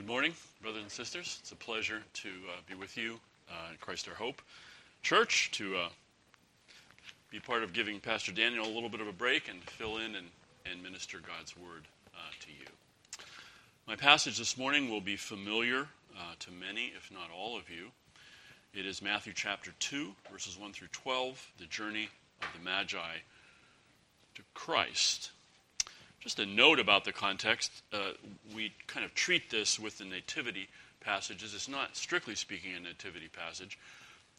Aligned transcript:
Good 0.00 0.08
morning, 0.08 0.32
brothers 0.62 0.80
and 0.80 0.90
sisters. 0.90 1.36
It's 1.42 1.52
a 1.52 1.56
pleasure 1.56 2.00
to 2.14 2.28
uh, 2.30 2.60
be 2.66 2.74
with 2.74 2.96
you 2.96 3.20
uh, 3.50 3.72
at 3.74 3.80
Christ 3.82 4.08
Our 4.08 4.14
Hope 4.14 4.40
Church, 5.02 5.50
to 5.52 5.76
uh, 5.76 5.88
be 7.30 7.38
part 7.38 7.62
of 7.62 7.74
giving 7.74 8.00
Pastor 8.00 8.32
Daniel 8.32 8.64
a 8.64 8.72
little 8.72 8.88
bit 8.88 9.02
of 9.02 9.08
a 9.08 9.12
break 9.12 9.50
and 9.50 9.62
fill 9.62 9.98
in 9.98 10.14
and, 10.14 10.28
and 10.64 10.82
minister 10.82 11.18
God's 11.18 11.54
Word 11.54 11.82
uh, 12.14 12.18
to 12.40 12.48
you. 12.48 12.66
My 13.86 13.94
passage 13.94 14.38
this 14.38 14.56
morning 14.56 14.88
will 14.88 15.02
be 15.02 15.16
familiar 15.16 15.80
uh, 16.16 16.32
to 16.38 16.50
many, 16.50 16.94
if 16.96 17.10
not 17.12 17.28
all 17.36 17.58
of 17.58 17.68
you. 17.68 17.88
It 18.72 18.86
is 18.86 19.02
Matthew 19.02 19.34
chapter 19.34 19.72
2, 19.80 20.14
verses 20.32 20.58
1 20.58 20.72
through 20.72 20.88
12, 20.92 21.46
the 21.58 21.66
journey 21.66 22.08
of 22.40 22.48
the 22.58 22.64
Magi 22.64 23.16
to 24.34 24.42
Christ. 24.54 25.32
Just 26.20 26.38
a 26.38 26.44
note 26.44 26.78
about 26.78 27.04
the 27.06 27.12
context 27.12 27.72
uh, 27.94 28.12
we 28.54 28.72
kind 28.86 29.06
of 29.06 29.14
treat 29.14 29.50
this 29.50 29.80
with 29.80 29.96
the 29.96 30.04
nativity 30.04 30.68
passages. 31.00 31.54
It's 31.54 31.68
not, 31.68 31.96
strictly 31.96 32.34
speaking, 32.34 32.72
a 32.76 32.80
nativity 32.80 33.28
passage. 33.28 33.78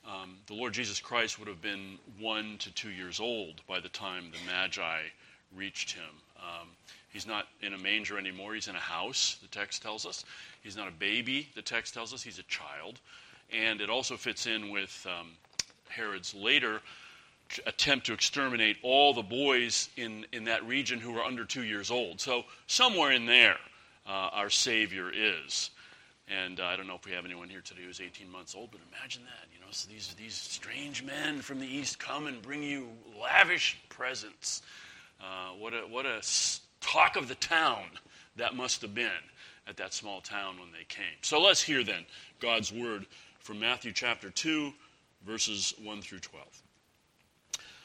Um, 0.05 0.38
the 0.46 0.54
Lord 0.54 0.74
Jesus 0.74 1.00
Christ 1.00 1.40
would 1.40 1.48
have 1.48 1.62
been 1.62 1.98
one 2.20 2.58
to 2.60 2.72
two 2.74 2.91
years 2.91 3.20
old 3.20 3.62
by 3.68 3.80
the 3.80 3.90
time 3.90 4.26
the 4.32 4.52
Magi 4.52 5.02
reached 5.55 5.91
him. 5.91 6.10
Um, 6.38 6.68
he's 7.12 7.26
not 7.26 7.48
in 7.62 7.74
a 7.74 7.78
manger 7.80 8.18
anymore, 8.18 8.54
he's 8.54 8.68
in 8.68 8.76
a 8.76 8.80
house, 8.80 9.38
the 9.41 9.48
text 9.48 9.82
tells 9.82 10.05
us. 10.05 10.24
He's 10.62 10.77
not 10.77 10.88
a 10.88 10.91
baby, 10.91 11.50
the 11.55 11.62
text 11.63 11.96
tells 11.96 12.13
us, 12.13 12.22
he's 12.22 12.40
a 12.40 12.44
child. 12.44 13.00
And 13.52 13.82
it 13.82 13.90
also 13.90 14.18
fits 14.18 14.46
in 14.46 14.70
with 14.70 15.05
um, 15.10 15.30
Herod's 15.90 16.34
later 16.36 16.82
attempt 17.66 18.05
to 18.08 18.14
exterminate 18.14 18.78
all 18.82 19.14
the 19.14 19.22
boys 19.22 19.90
in, 19.98 20.26
in 20.32 20.46
that 20.46 20.66
region 20.66 21.00
who 21.00 21.12
were 21.12 21.23
under 21.23 21.46
two 21.46 21.64
years 21.64 21.91
old. 21.91 22.20
So, 22.22 22.44
somewhere 22.68 23.12
in 23.12 23.26
there, 23.26 23.58
uh, 24.05 24.30
our 24.34 24.50
Savior 24.50 25.12
is. 25.13 25.72
And 26.27 26.60
uh, 26.60 26.66
I 26.66 26.76
don't 26.76 26.88
know 26.88 26.96
if 26.96 27.05
we 27.05 27.12
have 27.12 27.26
anyone 27.26 27.49
here 27.49 27.62
today 27.62 27.82
who's 27.85 27.99
18 27.99 28.32
months 28.32 28.55
old, 28.55 28.72
but 28.72 28.79
imagine 28.96 29.24
that. 29.24 29.48
You 29.54 29.60
know, 29.60 29.68
so 29.72 29.90
these, 29.90 30.13
these 30.18 30.34
strange 30.34 31.04
men 31.04 31.41
from 31.41 31.60
the 31.60 31.68
East 31.68 31.99
come 31.99 32.27
and 32.27 32.41
bring 32.41 32.63
you 32.63 32.88
lavish 33.20 33.77
presents. 33.90 34.62
Uh, 35.20 35.49
what, 35.60 35.74
a, 35.74 35.79
what 35.90 36.05
a 36.05 36.22
talk 36.79 37.16
of 37.16 37.27
the 37.27 37.35
town 37.35 37.84
that 38.38 38.55
must 38.55 38.82
have 38.82 38.96
been 38.96 39.12
at 39.68 39.77
that 39.77 39.94
small 39.94 40.22
town 40.22 40.60
when 40.60 40.72
they 40.72 40.85
came. 40.88 41.18
So 41.22 41.41
let's 41.41 41.62
hear 41.62 41.84
then 41.84 42.05
God's 42.40 42.72
word 42.72 43.05
from 43.40 43.60
Matthew 43.60 43.91
chapter 43.91 44.29
2, 44.29 44.72
verses 45.26 45.74
1 45.84 46.02
through 46.02 46.20
12. 46.20 46.46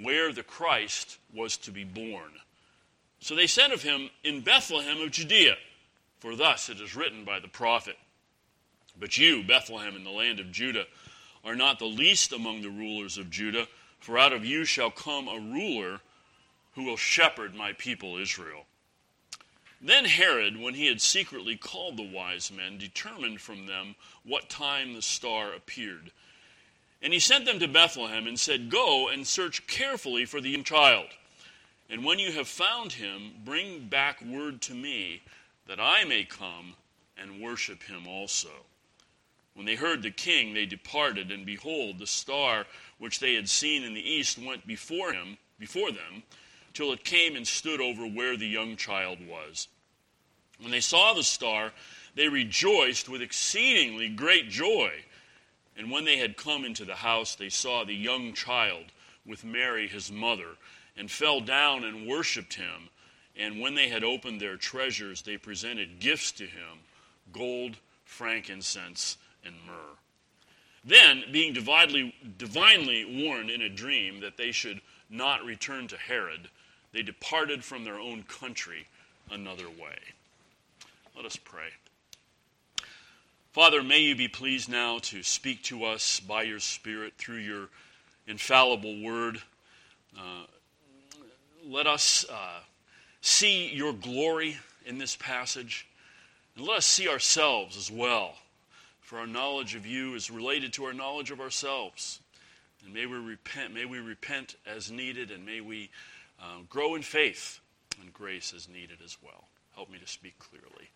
where 0.00 0.32
the 0.32 0.42
Christ 0.42 1.18
was 1.34 1.56
to 1.58 1.70
be 1.70 1.84
born. 1.84 2.30
So 3.20 3.34
they 3.34 3.46
said 3.46 3.72
of 3.72 3.82
him, 3.82 4.10
In 4.24 4.40
Bethlehem 4.42 5.00
of 5.00 5.10
Judea, 5.10 5.56
for 6.18 6.36
thus 6.36 6.68
it 6.68 6.80
is 6.80 6.96
written 6.96 7.24
by 7.24 7.40
the 7.40 7.48
prophet. 7.48 7.96
But 8.98 9.18
you, 9.18 9.42
Bethlehem, 9.42 9.96
in 9.96 10.04
the 10.04 10.10
land 10.10 10.40
of 10.40 10.52
Judah, 10.52 10.86
are 11.44 11.56
not 11.56 11.78
the 11.78 11.86
least 11.86 12.32
among 12.32 12.62
the 12.62 12.70
rulers 12.70 13.18
of 13.18 13.30
Judah, 13.30 13.68
for 14.00 14.18
out 14.18 14.32
of 14.32 14.44
you 14.44 14.64
shall 14.64 14.90
come 14.90 15.28
a 15.28 15.38
ruler 15.38 16.00
who 16.74 16.84
will 16.84 16.96
shepherd 16.96 17.54
my 17.54 17.72
people 17.72 18.16
Israel. 18.16 18.66
Then 19.80 20.06
Herod, 20.06 20.60
when 20.60 20.74
he 20.74 20.86
had 20.86 21.00
secretly 21.00 21.56
called 21.56 21.96
the 21.96 22.02
wise 22.02 22.50
men, 22.50 22.78
determined 22.78 23.40
from 23.40 23.66
them 23.66 23.94
what 24.24 24.48
time 24.48 24.94
the 24.94 25.02
star 25.02 25.52
appeared. 25.52 26.10
And 27.02 27.12
he 27.12 27.18
sent 27.18 27.44
them 27.44 27.58
to 27.60 27.68
Bethlehem 27.68 28.26
and 28.26 28.38
said, 28.38 28.70
Go 28.70 29.08
and 29.08 29.26
search 29.26 29.66
carefully 29.66 30.24
for 30.24 30.40
the 30.40 30.50
young 30.50 30.64
child. 30.64 31.06
And 31.88 32.04
when 32.04 32.18
you 32.18 32.32
have 32.32 32.48
found 32.48 32.92
him, 32.92 33.32
bring 33.44 33.88
back 33.88 34.20
word 34.22 34.60
to 34.62 34.74
me, 34.74 35.22
that 35.66 35.78
I 35.80 36.04
may 36.04 36.24
come 36.24 36.74
and 37.16 37.40
worship 37.40 37.82
him 37.84 38.06
also. 38.06 38.50
When 39.54 39.66
they 39.66 39.76
heard 39.76 40.02
the 40.02 40.10
king, 40.10 40.52
they 40.52 40.66
departed, 40.66 41.30
and 41.30 41.46
behold, 41.46 41.98
the 41.98 42.06
star 42.06 42.66
which 42.98 43.20
they 43.20 43.34
had 43.34 43.48
seen 43.48 43.84
in 43.84 43.94
the 43.94 44.08
east 44.08 44.38
went 44.38 44.66
before 44.66 45.12
him, 45.12 45.38
before 45.58 45.92
them, 45.92 46.24
till 46.74 46.92
it 46.92 47.04
came 47.04 47.36
and 47.36 47.46
stood 47.46 47.80
over 47.80 48.06
where 48.06 48.36
the 48.36 48.46
young 48.46 48.76
child 48.76 49.18
was. 49.26 49.68
When 50.60 50.72
they 50.72 50.80
saw 50.80 51.14
the 51.14 51.22
star, 51.22 51.72
they 52.14 52.28
rejoiced 52.28 53.08
with 53.08 53.22
exceedingly 53.22 54.08
great 54.08 54.50
joy. 54.50 54.90
And 55.76 55.90
when 55.90 56.04
they 56.04 56.16
had 56.16 56.36
come 56.36 56.64
into 56.64 56.84
the 56.84 56.96
house, 56.96 57.34
they 57.34 57.48
saw 57.48 57.84
the 57.84 57.94
young 57.94 58.32
child 58.32 58.86
with 59.26 59.44
Mary 59.44 59.88
his 59.88 60.10
mother, 60.10 60.56
and 60.96 61.10
fell 61.10 61.40
down 61.40 61.84
and 61.84 62.06
worshipped 62.06 62.54
him. 62.54 62.88
And 63.36 63.60
when 63.60 63.74
they 63.74 63.88
had 63.88 64.04
opened 64.04 64.40
their 64.40 64.56
treasures, 64.56 65.22
they 65.22 65.36
presented 65.36 65.98
gifts 65.98 66.32
to 66.32 66.44
him 66.44 66.78
gold, 67.32 67.76
frankincense, 68.04 69.18
and 69.44 69.54
myrrh. 69.66 69.96
Then, 70.84 71.24
being 71.32 71.52
divinely, 71.52 72.14
divinely 72.38 73.24
warned 73.24 73.50
in 73.50 73.62
a 73.62 73.68
dream 73.68 74.20
that 74.20 74.36
they 74.36 74.52
should 74.52 74.80
not 75.10 75.44
return 75.44 75.88
to 75.88 75.96
Herod, 75.96 76.48
they 76.92 77.02
departed 77.02 77.64
from 77.64 77.84
their 77.84 77.98
own 77.98 78.22
country 78.22 78.86
another 79.30 79.68
way. 79.68 79.98
Let 81.16 81.26
us 81.26 81.36
pray. 81.36 81.70
Father, 83.56 83.82
may 83.82 84.00
you 84.00 84.14
be 84.14 84.28
pleased 84.28 84.68
now 84.68 84.98
to 84.98 85.22
speak 85.22 85.62
to 85.62 85.86
us 85.86 86.20
by 86.20 86.42
your 86.42 86.60
Spirit 86.60 87.14
through 87.16 87.38
your 87.38 87.70
infallible 88.26 89.00
word. 89.00 89.40
Uh, 90.14 90.44
let 91.66 91.86
us 91.86 92.26
uh, 92.30 92.60
see 93.22 93.70
your 93.70 93.94
glory 93.94 94.58
in 94.84 94.98
this 94.98 95.16
passage, 95.16 95.88
and 96.54 96.66
let 96.66 96.76
us 96.76 96.84
see 96.84 97.08
ourselves 97.08 97.78
as 97.78 97.90
well, 97.90 98.34
for 99.00 99.20
our 99.20 99.26
knowledge 99.26 99.74
of 99.74 99.86
you 99.86 100.14
is 100.14 100.30
related 100.30 100.74
to 100.74 100.84
our 100.84 100.92
knowledge 100.92 101.30
of 101.30 101.40
ourselves. 101.40 102.20
And 102.84 102.92
may 102.92 103.06
we 103.06 103.16
repent, 103.16 103.72
may 103.72 103.86
we 103.86 104.00
repent 104.00 104.56
as 104.66 104.90
needed, 104.90 105.30
and 105.30 105.46
may 105.46 105.62
we 105.62 105.88
uh, 106.38 106.58
grow 106.68 106.94
in 106.94 107.00
faith 107.00 107.60
and 108.02 108.12
grace 108.12 108.52
as 108.54 108.68
needed 108.68 108.98
as 109.02 109.16
well. 109.24 109.44
Help 109.74 109.90
me 109.90 109.98
to 109.98 110.06
speak 110.06 110.38
clearly. 110.38 110.90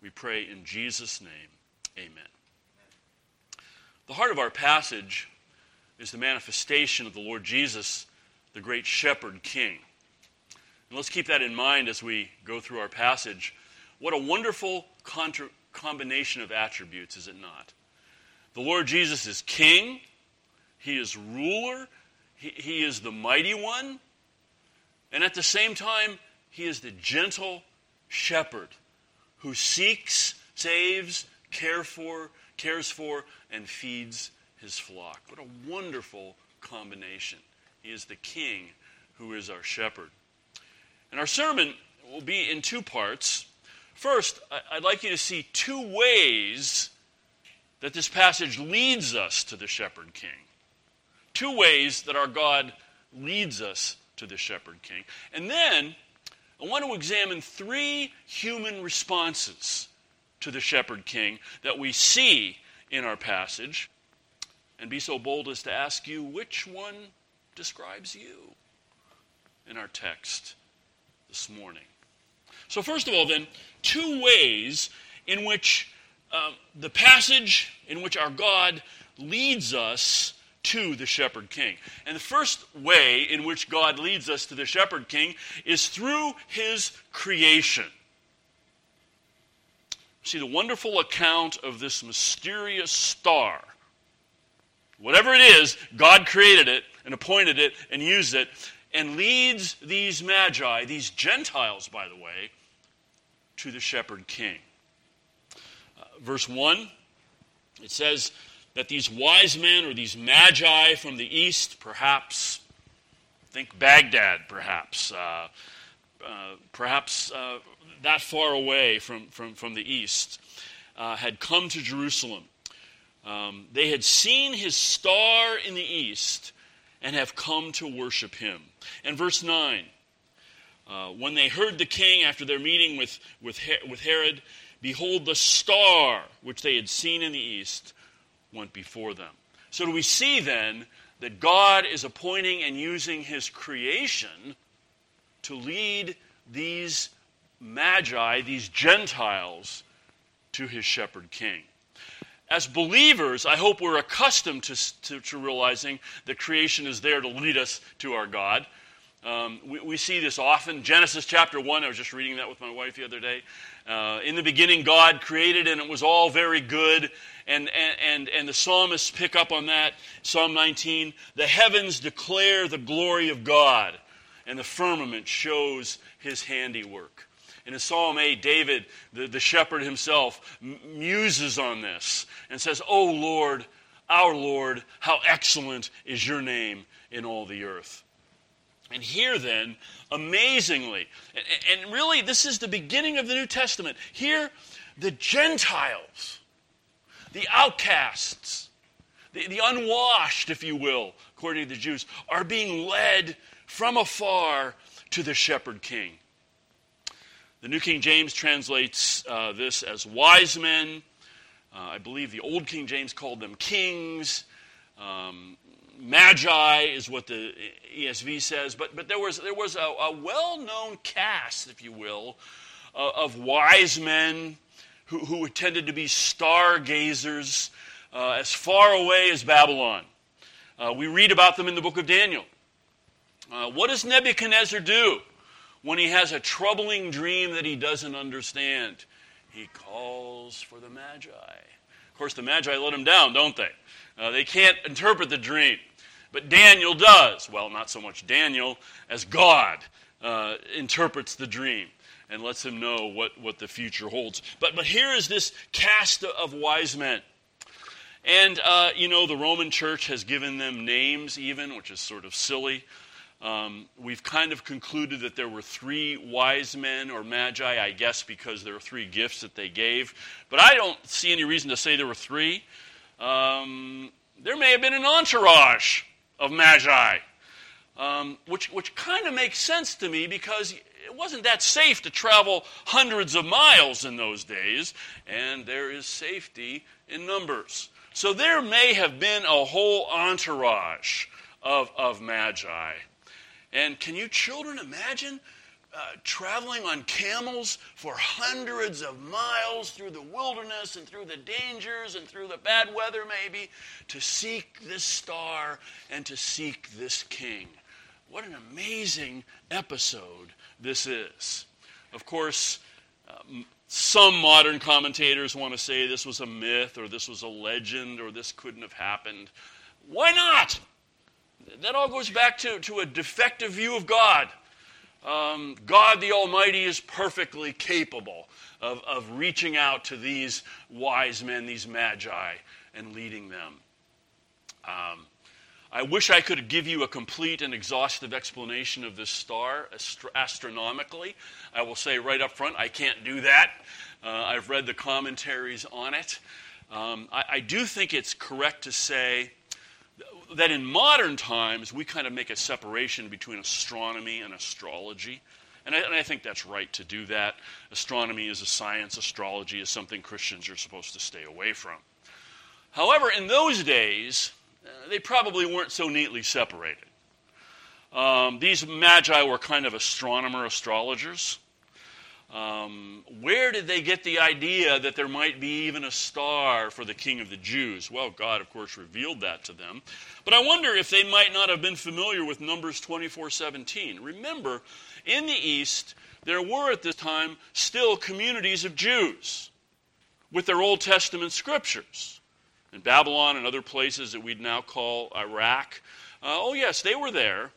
We 0.00 0.08
pray 0.08 0.48
in 0.50 0.64
Jesus' 0.64 1.20
name. 1.20 1.50
Amen. 1.98 2.24
The 4.06 4.12
heart 4.14 4.30
of 4.30 4.38
our 4.38 4.50
passage 4.50 5.28
is 5.98 6.12
the 6.12 6.18
manifestation 6.18 7.06
of 7.06 7.12
the 7.12 7.20
Lord 7.20 7.42
Jesus, 7.42 8.06
the 8.54 8.60
great 8.60 8.86
shepherd 8.86 9.42
king. 9.42 9.78
And 10.88 10.96
let's 10.96 11.10
keep 11.10 11.26
that 11.26 11.42
in 11.42 11.54
mind 11.54 11.88
as 11.88 12.02
we 12.02 12.30
go 12.44 12.60
through 12.60 12.78
our 12.78 12.88
passage. 12.88 13.54
What 13.98 14.14
a 14.14 14.18
wonderful 14.18 14.86
contra- 15.02 15.48
combination 15.72 16.40
of 16.40 16.52
attributes, 16.52 17.16
is 17.16 17.26
it 17.26 17.34
not? 17.40 17.72
The 18.54 18.60
Lord 18.60 18.86
Jesus 18.86 19.26
is 19.26 19.42
king, 19.42 20.00
he 20.78 20.98
is 20.98 21.16
ruler, 21.16 21.88
he, 22.36 22.50
he 22.50 22.84
is 22.84 23.00
the 23.00 23.10
mighty 23.10 23.54
one, 23.54 23.98
and 25.10 25.24
at 25.24 25.34
the 25.34 25.42
same 25.42 25.74
time, 25.74 26.18
he 26.50 26.64
is 26.64 26.78
the 26.80 26.92
gentle 26.92 27.62
shepherd 28.06 28.68
who 29.38 29.54
seeks, 29.54 30.34
saves, 30.54 31.26
care 31.50 31.84
for, 31.84 32.30
cares 32.56 32.90
for, 32.90 33.24
and 33.50 33.68
feeds 33.68 34.30
his 34.56 34.78
flock. 34.78 35.20
What 35.28 35.38
a 35.38 35.70
wonderful 35.70 36.36
combination. 36.60 37.38
He 37.82 37.92
is 37.92 38.04
the 38.04 38.16
king 38.16 38.68
who 39.18 39.34
is 39.34 39.50
our 39.50 39.62
shepherd. 39.62 40.10
And 41.10 41.20
our 41.20 41.26
sermon 41.26 41.74
will 42.10 42.20
be 42.20 42.50
in 42.50 42.62
two 42.62 42.82
parts. 42.82 43.46
First, 43.94 44.40
I'd 44.70 44.84
like 44.84 45.02
you 45.02 45.10
to 45.10 45.18
see 45.18 45.46
two 45.52 45.94
ways 45.96 46.90
that 47.80 47.92
this 47.92 48.08
passage 48.08 48.58
leads 48.58 49.14
us 49.14 49.44
to 49.44 49.56
the 49.56 49.66
shepherd 49.66 50.14
king. 50.14 50.30
Two 51.34 51.56
ways 51.56 52.02
that 52.02 52.16
our 52.16 52.26
God 52.26 52.72
leads 53.16 53.62
us 53.62 53.96
to 54.16 54.26
the 54.26 54.36
shepherd 54.36 54.82
king. 54.82 55.04
And 55.32 55.48
then 55.48 55.94
I 56.60 56.66
want 56.66 56.84
to 56.84 56.94
examine 56.94 57.40
three 57.40 58.12
human 58.26 58.82
responses 58.82 59.88
to 60.40 60.50
the 60.50 60.60
shepherd 60.60 61.04
king 61.04 61.38
that 61.62 61.78
we 61.78 61.92
see 61.92 62.56
in 62.90 63.04
our 63.04 63.16
passage 63.16 63.90
and 64.78 64.88
be 64.88 65.00
so 65.00 65.18
bold 65.18 65.48
as 65.48 65.62
to 65.62 65.72
ask 65.72 66.06
you 66.06 66.22
which 66.22 66.66
one 66.66 66.94
describes 67.54 68.14
you 68.14 68.54
in 69.68 69.76
our 69.76 69.88
text 69.88 70.54
this 71.28 71.48
morning. 71.48 71.82
So, 72.68 72.82
first 72.82 73.08
of 73.08 73.14
all, 73.14 73.26
then, 73.26 73.46
two 73.82 74.22
ways 74.22 74.90
in 75.26 75.44
which 75.44 75.92
um, 76.32 76.54
the 76.78 76.90
passage 76.90 77.72
in 77.86 78.02
which 78.02 78.16
our 78.16 78.30
God 78.30 78.82
leads 79.18 79.74
us 79.74 80.34
to 80.64 80.94
the 80.94 81.06
shepherd 81.06 81.48
king. 81.50 81.76
And 82.06 82.14
the 82.14 82.20
first 82.20 82.64
way 82.74 83.22
in 83.22 83.44
which 83.44 83.70
God 83.70 83.98
leads 83.98 84.28
us 84.28 84.46
to 84.46 84.54
the 84.54 84.66
shepherd 84.66 85.08
king 85.08 85.34
is 85.64 85.88
through 85.88 86.32
his 86.46 86.92
creation. 87.12 87.86
See, 90.28 90.38
the 90.38 90.44
wonderful 90.44 91.00
account 91.00 91.56
of 91.64 91.80
this 91.80 92.04
mysterious 92.04 92.90
star. 92.90 93.64
Whatever 94.98 95.32
it 95.32 95.40
is, 95.40 95.78
God 95.96 96.26
created 96.26 96.68
it 96.68 96.84
and 97.06 97.14
appointed 97.14 97.58
it 97.58 97.72
and 97.90 98.02
used 98.02 98.34
it 98.34 98.48
and 98.92 99.16
leads 99.16 99.76
these 99.80 100.22
magi, 100.22 100.84
these 100.84 101.08
Gentiles, 101.08 101.88
by 101.88 102.08
the 102.08 102.14
way, 102.14 102.50
to 103.56 103.70
the 103.70 103.80
shepherd 103.80 104.26
king. 104.26 104.58
Uh, 105.98 106.04
verse 106.20 106.46
1, 106.46 106.90
it 107.82 107.90
says 107.90 108.30
that 108.74 108.88
these 108.88 109.10
wise 109.10 109.56
men 109.58 109.86
or 109.86 109.94
these 109.94 110.14
magi 110.14 110.94
from 110.96 111.16
the 111.16 111.38
east, 111.38 111.80
perhaps, 111.80 112.60
think 113.50 113.78
Baghdad, 113.78 114.40
perhaps, 114.46 115.10
uh, 115.10 115.48
uh, 116.26 116.56
perhaps 116.72 117.32
uh, 117.32 117.58
that 118.02 118.20
far 118.20 118.52
away 118.52 118.98
from, 118.98 119.26
from, 119.28 119.54
from 119.54 119.74
the 119.74 119.92
east, 119.92 120.40
uh, 120.96 121.16
had 121.16 121.40
come 121.40 121.68
to 121.68 121.80
Jerusalem. 121.80 122.44
Um, 123.24 123.66
they 123.72 123.90
had 123.90 124.04
seen 124.04 124.52
his 124.52 124.74
star 124.74 125.58
in 125.58 125.74
the 125.74 125.82
east 125.82 126.52
and 127.02 127.14
have 127.14 127.34
come 127.34 127.72
to 127.72 127.86
worship 127.86 128.34
him. 128.34 128.60
And 129.04 129.16
verse 129.16 129.42
9 129.42 129.84
uh, 130.88 131.08
when 131.08 131.34
they 131.34 131.48
heard 131.48 131.76
the 131.76 131.84
king 131.84 132.24
after 132.24 132.44
their 132.44 132.58
meeting 132.58 132.96
with, 132.96 133.18
with, 133.42 133.60
with 133.88 134.00
Herod, 134.00 134.40
behold, 134.80 135.26
the 135.26 135.34
star 135.34 136.22
which 136.42 136.62
they 136.62 136.76
had 136.76 136.88
seen 136.88 137.22
in 137.22 137.32
the 137.32 137.38
east 137.38 137.92
went 138.54 138.72
before 138.72 139.12
them. 139.12 139.34
So, 139.70 139.84
do 139.84 139.92
we 139.92 140.00
see 140.00 140.40
then 140.40 140.86
that 141.20 141.40
God 141.40 141.84
is 141.84 142.04
appointing 142.04 142.62
and 142.62 142.76
using 142.76 143.22
his 143.22 143.50
creation 143.50 144.56
to 145.42 145.54
lead 145.54 146.16
these 146.50 147.10
magi, 147.60 148.42
these 148.42 148.68
Gentiles, 148.68 149.82
to 150.52 150.66
his 150.66 150.84
shepherd 150.84 151.30
king? 151.30 151.62
As 152.50 152.66
believers, 152.66 153.44
I 153.44 153.56
hope 153.56 153.80
we're 153.80 153.98
accustomed 153.98 154.62
to, 154.64 155.00
to, 155.02 155.20
to 155.20 155.38
realizing 155.38 156.00
that 156.24 156.38
creation 156.38 156.86
is 156.86 157.00
there 157.00 157.20
to 157.20 157.28
lead 157.28 157.58
us 157.58 157.80
to 157.98 158.14
our 158.14 158.26
God. 158.26 158.66
Um, 159.24 159.60
we, 159.66 159.80
we, 159.80 159.96
see 159.96 160.20
this 160.20 160.38
often. 160.38 160.82
Genesis 160.82 161.26
chapter 161.26 161.60
1, 161.60 161.84
I 161.84 161.88
was 161.88 161.96
just 161.96 162.12
reading 162.12 162.36
that 162.36 162.48
with 162.48 162.60
my 162.60 162.70
wife 162.70 162.94
the 162.94 163.04
other 163.04 163.18
day. 163.18 163.42
Uh, 163.86 164.20
in 164.24 164.36
the 164.36 164.42
beginning, 164.42 164.84
God 164.84 165.20
created, 165.20 165.66
and 165.66 165.80
it 165.80 165.88
was 165.88 166.02
all 166.02 166.30
very 166.30 166.60
good. 166.60 167.10
And, 167.46 167.68
and, 168.02 168.28
and 168.28 168.48
the 168.48 168.54
psalmists 168.54 169.10
pick 169.10 169.34
up 169.34 169.50
on 169.50 169.66
that. 169.66 169.94
Psalm 170.22 170.54
19 170.54 171.12
The 171.34 171.46
heavens 171.46 171.98
declare 171.98 172.68
the 172.68 172.78
glory 172.78 173.28
of 173.28 173.42
God, 173.42 173.98
and 174.48 174.58
the 174.58 174.64
firmament 174.64 175.28
shows 175.28 175.98
his 176.18 176.42
handiwork. 176.42 177.28
And 177.66 177.74
in 177.74 177.78
Psalm 177.78 178.18
8, 178.18 178.40
David, 178.40 178.86
the, 179.12 179.28
the 179.28 179.38
shepherd 179.38 179.82
himself, 179.82 180.58
muses 180.60 181.58
on 181.58 181.82
this 181.82 182.26
and 182.48 182.58
says, 182.58 182.80
Oh 182.88 183.12
Lord, 183.12 183.66
our 184.08 184.34
Lord, 184.34 184.82
how 185.00 185.18
excellent 185.28 185.90
is 186.06 186.26
your 186.26 186.40
name 186.40 186.86
in 187.10 187.26
all 187.26 187.44
the 187.44 187.64
earth. 187.64 188.02
And 188.90 189.02
here, 189.02 189.38
then, 189.38 189.76
amazingly, 190.10 191.08
and, 191.34 191.82
and 191.82 191.92
really 191.92 192.22
this 192.22 192.46
is 192.46 192.58
the 192.58 192.68
beginning 192.68 193.18
of 193.18 193.28
the 193.28 193.34
New 193.34 193.46
Testament. 193.46 193.98
Here, 194.14 194.50
the 194.96 195.10
Gentiles, 195.10 196.40
the 197.34 197.46
outcasts, 197.52 198.70
the, 199.34 199.46
the 199.46 199.60
unwashed, 199.62 200.48
if 200.48 200.64
you 200.64 200.74
will, 200.74 201.12
according 201.36 201.64
to 201.64 201.74
the 201.74 201.78
Jews, 201.78 202.06
are 202.30 202.44
being 202.44 202.88
led 202.88 203.36
from 203.68 203.98
afar 203.98 204.74
to 205.10 205.22
the 205.22 205.34
shepherd 205.34 205.82
king. 205.82 206.12
The 207.60 207.68
New 207.68 207.80
King 207.80 208.00
James 208.00 208.32
translates 208.32 209.24
uh, 209.28 209.52
this 209.52 209.82
as 209.82 210.06
wise 210.06 210.58
men. 210.58 211.02
Uh, 211.72 211.78
I 211.78 211.98
believe 211.98 212.32
the 212.32 212.40
Old 212.40 212.66
King 212.66 212.86
James 212.86 213.12
called 213.12 213.40
them 213.40 213.54
kings. 213.56 214.44
Um, 214.98 215.58
magi 216.00 216.80
is 216.84 217.10
what 217.10 217.26
the 217.26 217.52
ESV 217.96 218.40
says, 218.40 218.74
but, 218.74 218.96
but 218.96 219.06
there 219.06 219.18
was, 219.18 219.38
there 219.38 219.54
was 219.54 219.76
a, 219.76 219.80
a 219.80 220.12
well 220.12 220.58
known 220.58 220.96
caste, 221.02 221.68
if 221.68 221.82
you 221.82 221.92
will, 221.92 222.36
uh, 222.96 223.10
of 223.16 223.38
wise 223.38 224.00
men 224.00 224.56
who, 225.06 225.18
who 225.18 225.46
tended 225.46 225.86
to 225.86 225.92
be 225.92 226.06
stargazers 226.06 227.70
uh, 228.14 228.30
as 228.30 228.52
far 228.52 228.92
away 228.94 229.28
as 229.30 229.44
Babylon. 229.44 230.04
Uh, 230.78 230.94
we 230.96 231.06
read 231.06 231.32
about 231.32 231.56
them 231.56 231.68
in 231.68 231.74
the 231.74 231.82
book 231.82 231.98
of 231.98 232.06
Daniel. 232.06 232.44
Uh, 233.50 233.70
what 233.70 233.88
does 233.88 234.04
Nebuchadnezzar 234.04 234.80
do 234.80 235.20
when 235.82 235.98
he 235.98 236.08
has 236.08 236.32
a 236.32 236.40
troubling 236.40 237.10
dream 237.10 237.52
that 237.52 237.64
he 237.64 237.76
doesn't 237.76 238.14
understand? 238.14 239.04
He 239.50 239.68
calls 239.72 240.60
for 240.60 240.78
the 240.80 240.90
Magi. 240.90 241.28
Of 241.28 242.18
course, 242.18 242.34
the 242.34 242.42
Magi 242.42 242.76
let 242.76 242.92
him 242.92 243.04
down, 243.04 243.32
don't 243.32 243.56
they? 243.56 243.70
Uh, 244.18 244.30
they 244.30 244.44
can't 244.44 244.76
interpret 244.84 245.30
the 245.30 245.38
dream. 245.38 245.78
But 246.32 246.48
Daniel 246.48 246.94
does. 246.94 247.48
Well, 247.50 247.70
not 247.70 247.88
so 247.88 248.00
much 248.00 248.26
Daniel 248.26 248.76
as 249.08 249.24
God 249.24 249.78
uh, 250.20 250.56
interprets 250.76 251.36
the 251.36 251.46
dream 251.46 251.88
and 252.28 252.42
lets 252.42 252.64
him 252.64 252.80
know 252.80 253.06
what, 253.06 253.40
what 253.40 253.58
the 253.58 253.68
future 253.68 254.08
holds. 254.08 254.42
But, 254.60 254.76
but 254.76 254.84
here 254.84 255.14
is 255.14 255.28
this 255.28 255.52
caste 255.72 256.24
of 256.24 256.52
wise 256.52 256.96
men. 256.96 257.22
And, 258.24 258.60
uh, 258.62 258.90
you 258.94 259.08
know, 259.08 259.26
the 259.26 259.36
Roman 259.36 259.70
church 259.70 260.08
has 260.08 260.24
given 260.24 260.58
them 260.58 260.84
names, 260.84 261.38
even, 261.38 261.76
which 261.76 261.90
is 261.90 262.00
sort 262.00 262.26
of 262.26 262.34
silly. 262.34 262.84
Um, 263.40 263.86
we've 263.96 264.22
kind 264.22 264.52
of 264.52 264.64
concluded 264.64 265.20
that 265.20 265.36
there 265.36 265.48
were 265.48 265.62
three 265.62 266.16
wise 266.16 266.76
men 266.76 267.10
or 267.10 267.22
magi, 267.22 267.82
I 267.82 267.92
guess, 267.92 268.22
because 268.22 268.64
there 268.64 268.72
were 268.72 268.80
three 268.80 269.06
gifts 269.06 269.42
that 269.42 269.54
they 269.54 269.68
gave. 269.68 270.12
But 270.50 270.60
I 270.60 270.74
don't 270.74 270.98
see 271.06 271.32
any 271.32 271.44
reason 271.44 271.70
to 271.70 271.76
say 271.76 271.94
there 271.94 272.06
were 272.06 272.14
three. 272.14 272.64
Um, 273.20 274.10
there 274.42 274.56
may 274.56 274.72
have 274.72 274.80
been 274.80 274.94
an 274.94 275.04
entourage 275.04 276.02
of 276.40 276.50
magi, 276.50 277.18
um, 277.96 278.38
which, 278.48 278.72
which 278.72 278.94
kind 278.96 279.26
of 279.26 279.34
makes 279.34 279.58
sense 279.58 279.94
to 279.96 280.08
me 280.08 280.26
because 280.26 280.72
it 280.72 281.16
wasn't 281.16 281.44
that 281.44 281.62
safe 281.62 282.02
to 282.02 282.10
travel 282.10 282.64
hundreds 282.86 283.36
of 283.36 283.44
miles 283.44 284.04
in 284.04 284.16
those 284.16 284.42
days, 284.42 284.94
and 285.26 285.64
there 285.64 285.90
is 285.90 286.06
safety 286.06 286.84
in 287.08 287.26
numbers. 287.26 287.88
So 288.14 288.32
there 288.32 288.60
may 288.60 288.94
have 288.94 289.20
been 289.20 289.44
a 289.44 289.64
whole 289.64 290.06
entourage 290.06 291.26
of, 291.62 291.90
of 291.96 292.20
magi. 292.20 292.94
And 293.72 293.98
can 294.00 294.14
you 294.14 294.28
children 294.28 294.78
imagine 294.78 295.40
uh, 295.94 295.98
traveling 296.22 296.84
on 296.84 297.02
camels 297.04 297.78
for 297.96 298.14
hundreds 298.16 299.02
of 299.02 299.18
miles 299.20 299.90
through 299.90 300.10
the 300.10 300.22
wilderness 300.22 300.96
and 300.96 301.06
through 301.06 301.24
the 301.24 301.36
dangers 301.36 302.14
and 302.14 302.26
through 302.26 302.48
the 302.48 302.58
bad 302.58 302.94
weather, 302.94 303.22
maybe, 303.26 303.70
to 304.08 304.20
seek 304.20 304.80
this 304.86 305.02
star 305.02 305.78
and 306.10 306.26
to 306.26 306.36
seek 306.36 306.90
this 306.92 307.22
king. 307.24 307.68
What 308.30 308.46
an 308.46 308.54
amazing 308.70 309.44
episode 309.70 310.52
this 310.78 311.06
is. 311.06 311.64
Of 312.12 312.26
course, 312.26 312.80
um, 313.28 313.64
some 313.86 314.38
modern 314.38 314.78
commentators 314.78 315.56
want 315.56 315.72
to 315.72 315.78
say 315.78 316.06
this 316.06 316.26
was 316.26 316.40
a 316.40 316.46
myth 316.46 316.98
or 316.98 317.08
this 317.08 317.28
was 317.28 317.42
a 317.42 317.48
legend 317.48 318.20
or 318.20 318.30
this 318.30 318.52
couldn't 318.52 318.82
have 318.82 318.92
happened. 318.92 319.50
Why 320.06 320.32
not? 320.32 320.78
That 321.82 321.94
all 321.94 322.08
goes 322.08 322.30
back 322.30 322.58
to, 322.58 322.78
to 322.80 323.00
a 323.00 323.06
defective 323.06 323.72
view 323.72 323.96
of 323.96 324.06
God. 324.06 324.48
Um, 325.26 325.76
God 325.86 326.20
the 326.20 326.32
Almighty 326.32 326.84
is 326.84 327.00
perfectly 327.00 327.72
capable 327.72 328.48
of, 328.80 329.02
of 329.04 329.30
reaching 329.32 329.76
out 329.76 330.04
to 330.06 330.16
these 330.16 330.62
wise 330.88 331.42
men, 331.42 331.66
these 331.66 331.86
magi, 331.86 332.54
and 332.94 333.14
leading 333.14 333.48
them. 333.48 333.74
Um, 334.84 335.26
I 335.90 336.02
wish 336.02 336.30
I 336.30 336.40
could 336.40 336.68
give 336.68 336.86
you 336.86 337.02
a 337.02 337.08
complete 337.08 337.62
and 337.62 337.74
exhaustive 337.74 338.34
explanation 338.34 339.04
of 339.04 339.16
this 339.16 339.30
star 339.30 339.88
astro- 339.92 340.30
astronomically. 340.34 341.34
I 341.74 341.82
will 341.82 341.96
say 341.96 342.18
right 342.18 342.40
up 342.40 342.52
front, 342.52 342.76
I 342.78 342.88
can't 342.88 343.24
do 343.24 343.40
that. 343.40 343.70
Uh, 344.22 344.28
I've 344.28 344.68
read 344.68 344.86
the 344.86 344.94
commentaries 344.94 345.84
on 345.90 346.14
it. 346.14 346.38
Um, 346.90 347.28
I, 347.32 347.44
I 347.52 347.60
do 347.60 347.84
think 347.86 348.14
it's 348.14 348.34
correct 348.34 348.84
to 348.84 348.92
say 348.92 349.50
that 350.56 350.70
in 350.70 350.84
modern 350.84 351.36
times 351.36 351.92
we 351.92 352.04
kind 352.04 352.26
of 352.26 352.32
make 352.32 352.50
a 352.50 352.56
separation 352.56 353.28
between 353.28 353.58
astronomy 353.58 354.40
and 354.40 354.54
astrology. 354.54 355.42
And 355.86 355.94
I, 355.94 356.00
and 356.00 356.14
I, 356.14 356.22
think 356.22 356.42
that's 356.42 356.66
right 356.66 356.92
to 356.94 357.04
do 357.04 357.26
that. 357.26 357.54
Astronomy 357.90 358.48
is 358.48 358.60
a 358.60 358.66
science, 358.66 359.16
astrology 359.16 359.80
is 359.80 359.88
something 359.88 360.20
Christians 360.22 360.68
are 360.68 360.76
supposed 360.76 361.14
to 361.14 361.20
stay 361.20 361.44
away 361.44 361.72
from. 361.72 361.96
However, 362.90 363.30
in 363.30 363.46
those 363.46 363.84
days, 363.84 364.52
uh, 364.84 365.08
they 365.08 365.18
probably 365.18 365.66
weren't 365.66 365.92
so 365.92 366.08
neatly 366.08 366.42
separated. 366.42 367.04
Um, 368.12 368.58
these 368.58 368.86
magi 368.86 369.42
were 369.42 369.58
kind 369.58 369.86
of 369.86 369.94
astronomer 369.94 370.64
astrologers. 370.64 371.58
Um, 372.50 373.24
where 373.42 373.72
did 373.72 373.86
they 373.86 374.00
get 374.00 374.24
the 374.24 374.38
idea 374.38 374.98
that 374.98 375.16
there 375.16 375.28
might 375.28 375.60
be 375.60 375.86
even 375.86 376.04
a 376.04 376.10
star 376.10 376.90
for 376.90 377.04
the 377.04 377.12
king 377.12 377.40
of 377.40 377.50
the 377.50 377.58
Jews? 377.58 378.10
Well, 378.10 378.30
God, 378.30 378.62
of 378.62 378.70
course, 378.70 378.96
revealed 378.96 379.42
that 379.42 379.64
to 379.64 379.74
them. 379.74 380.00
But 380.46 380.54
I 380.54 380.62
wonder 380.62 380.94
if 380.94 381.10
they 381.10 381.30
might 381.30 381.52
not 381.52 381.68
have 381.68 381.82
been 381.82 381.96
familiar 381.96 382.44
with 382.46 382.60
Numbers 382.60 383.00
24 383.00 383.50
17. 383.50 384.20
Remember, 384.20 384.80
in 385.26 385.44
the 385.44 385.52
East, 385.52 386.14
there 386.44 386.62
were 386.62 386.90
at 386.90 387.02
this 387.02 387.16
time 387.16 387.58
still 387.74 388.16
communities 388.16 388.86
of 388.86 388.94
Jews 388.94 389.70
with 390.50 390.64
their 390.64 390.80
Old 390.80 391.02
Testament 391.02 391.52
scriptures. 391.52 392.40
In 392.94 393.00
Babylon 393.00 393.58
and 393.58 393.66
other 393.66 393.82
places 393.82 394.32
that 394.32 394.42
we'd 394.42 394.62
now 394.62 394.80
call 394.80 395.30
Iraq. 395.36 396.00
Uh, 396.42 396.56
oh, 396.58 396.72
yes, 396.72 397.02
they 397.02 397.14
were 397.14 397.30
there. 397.30 397.70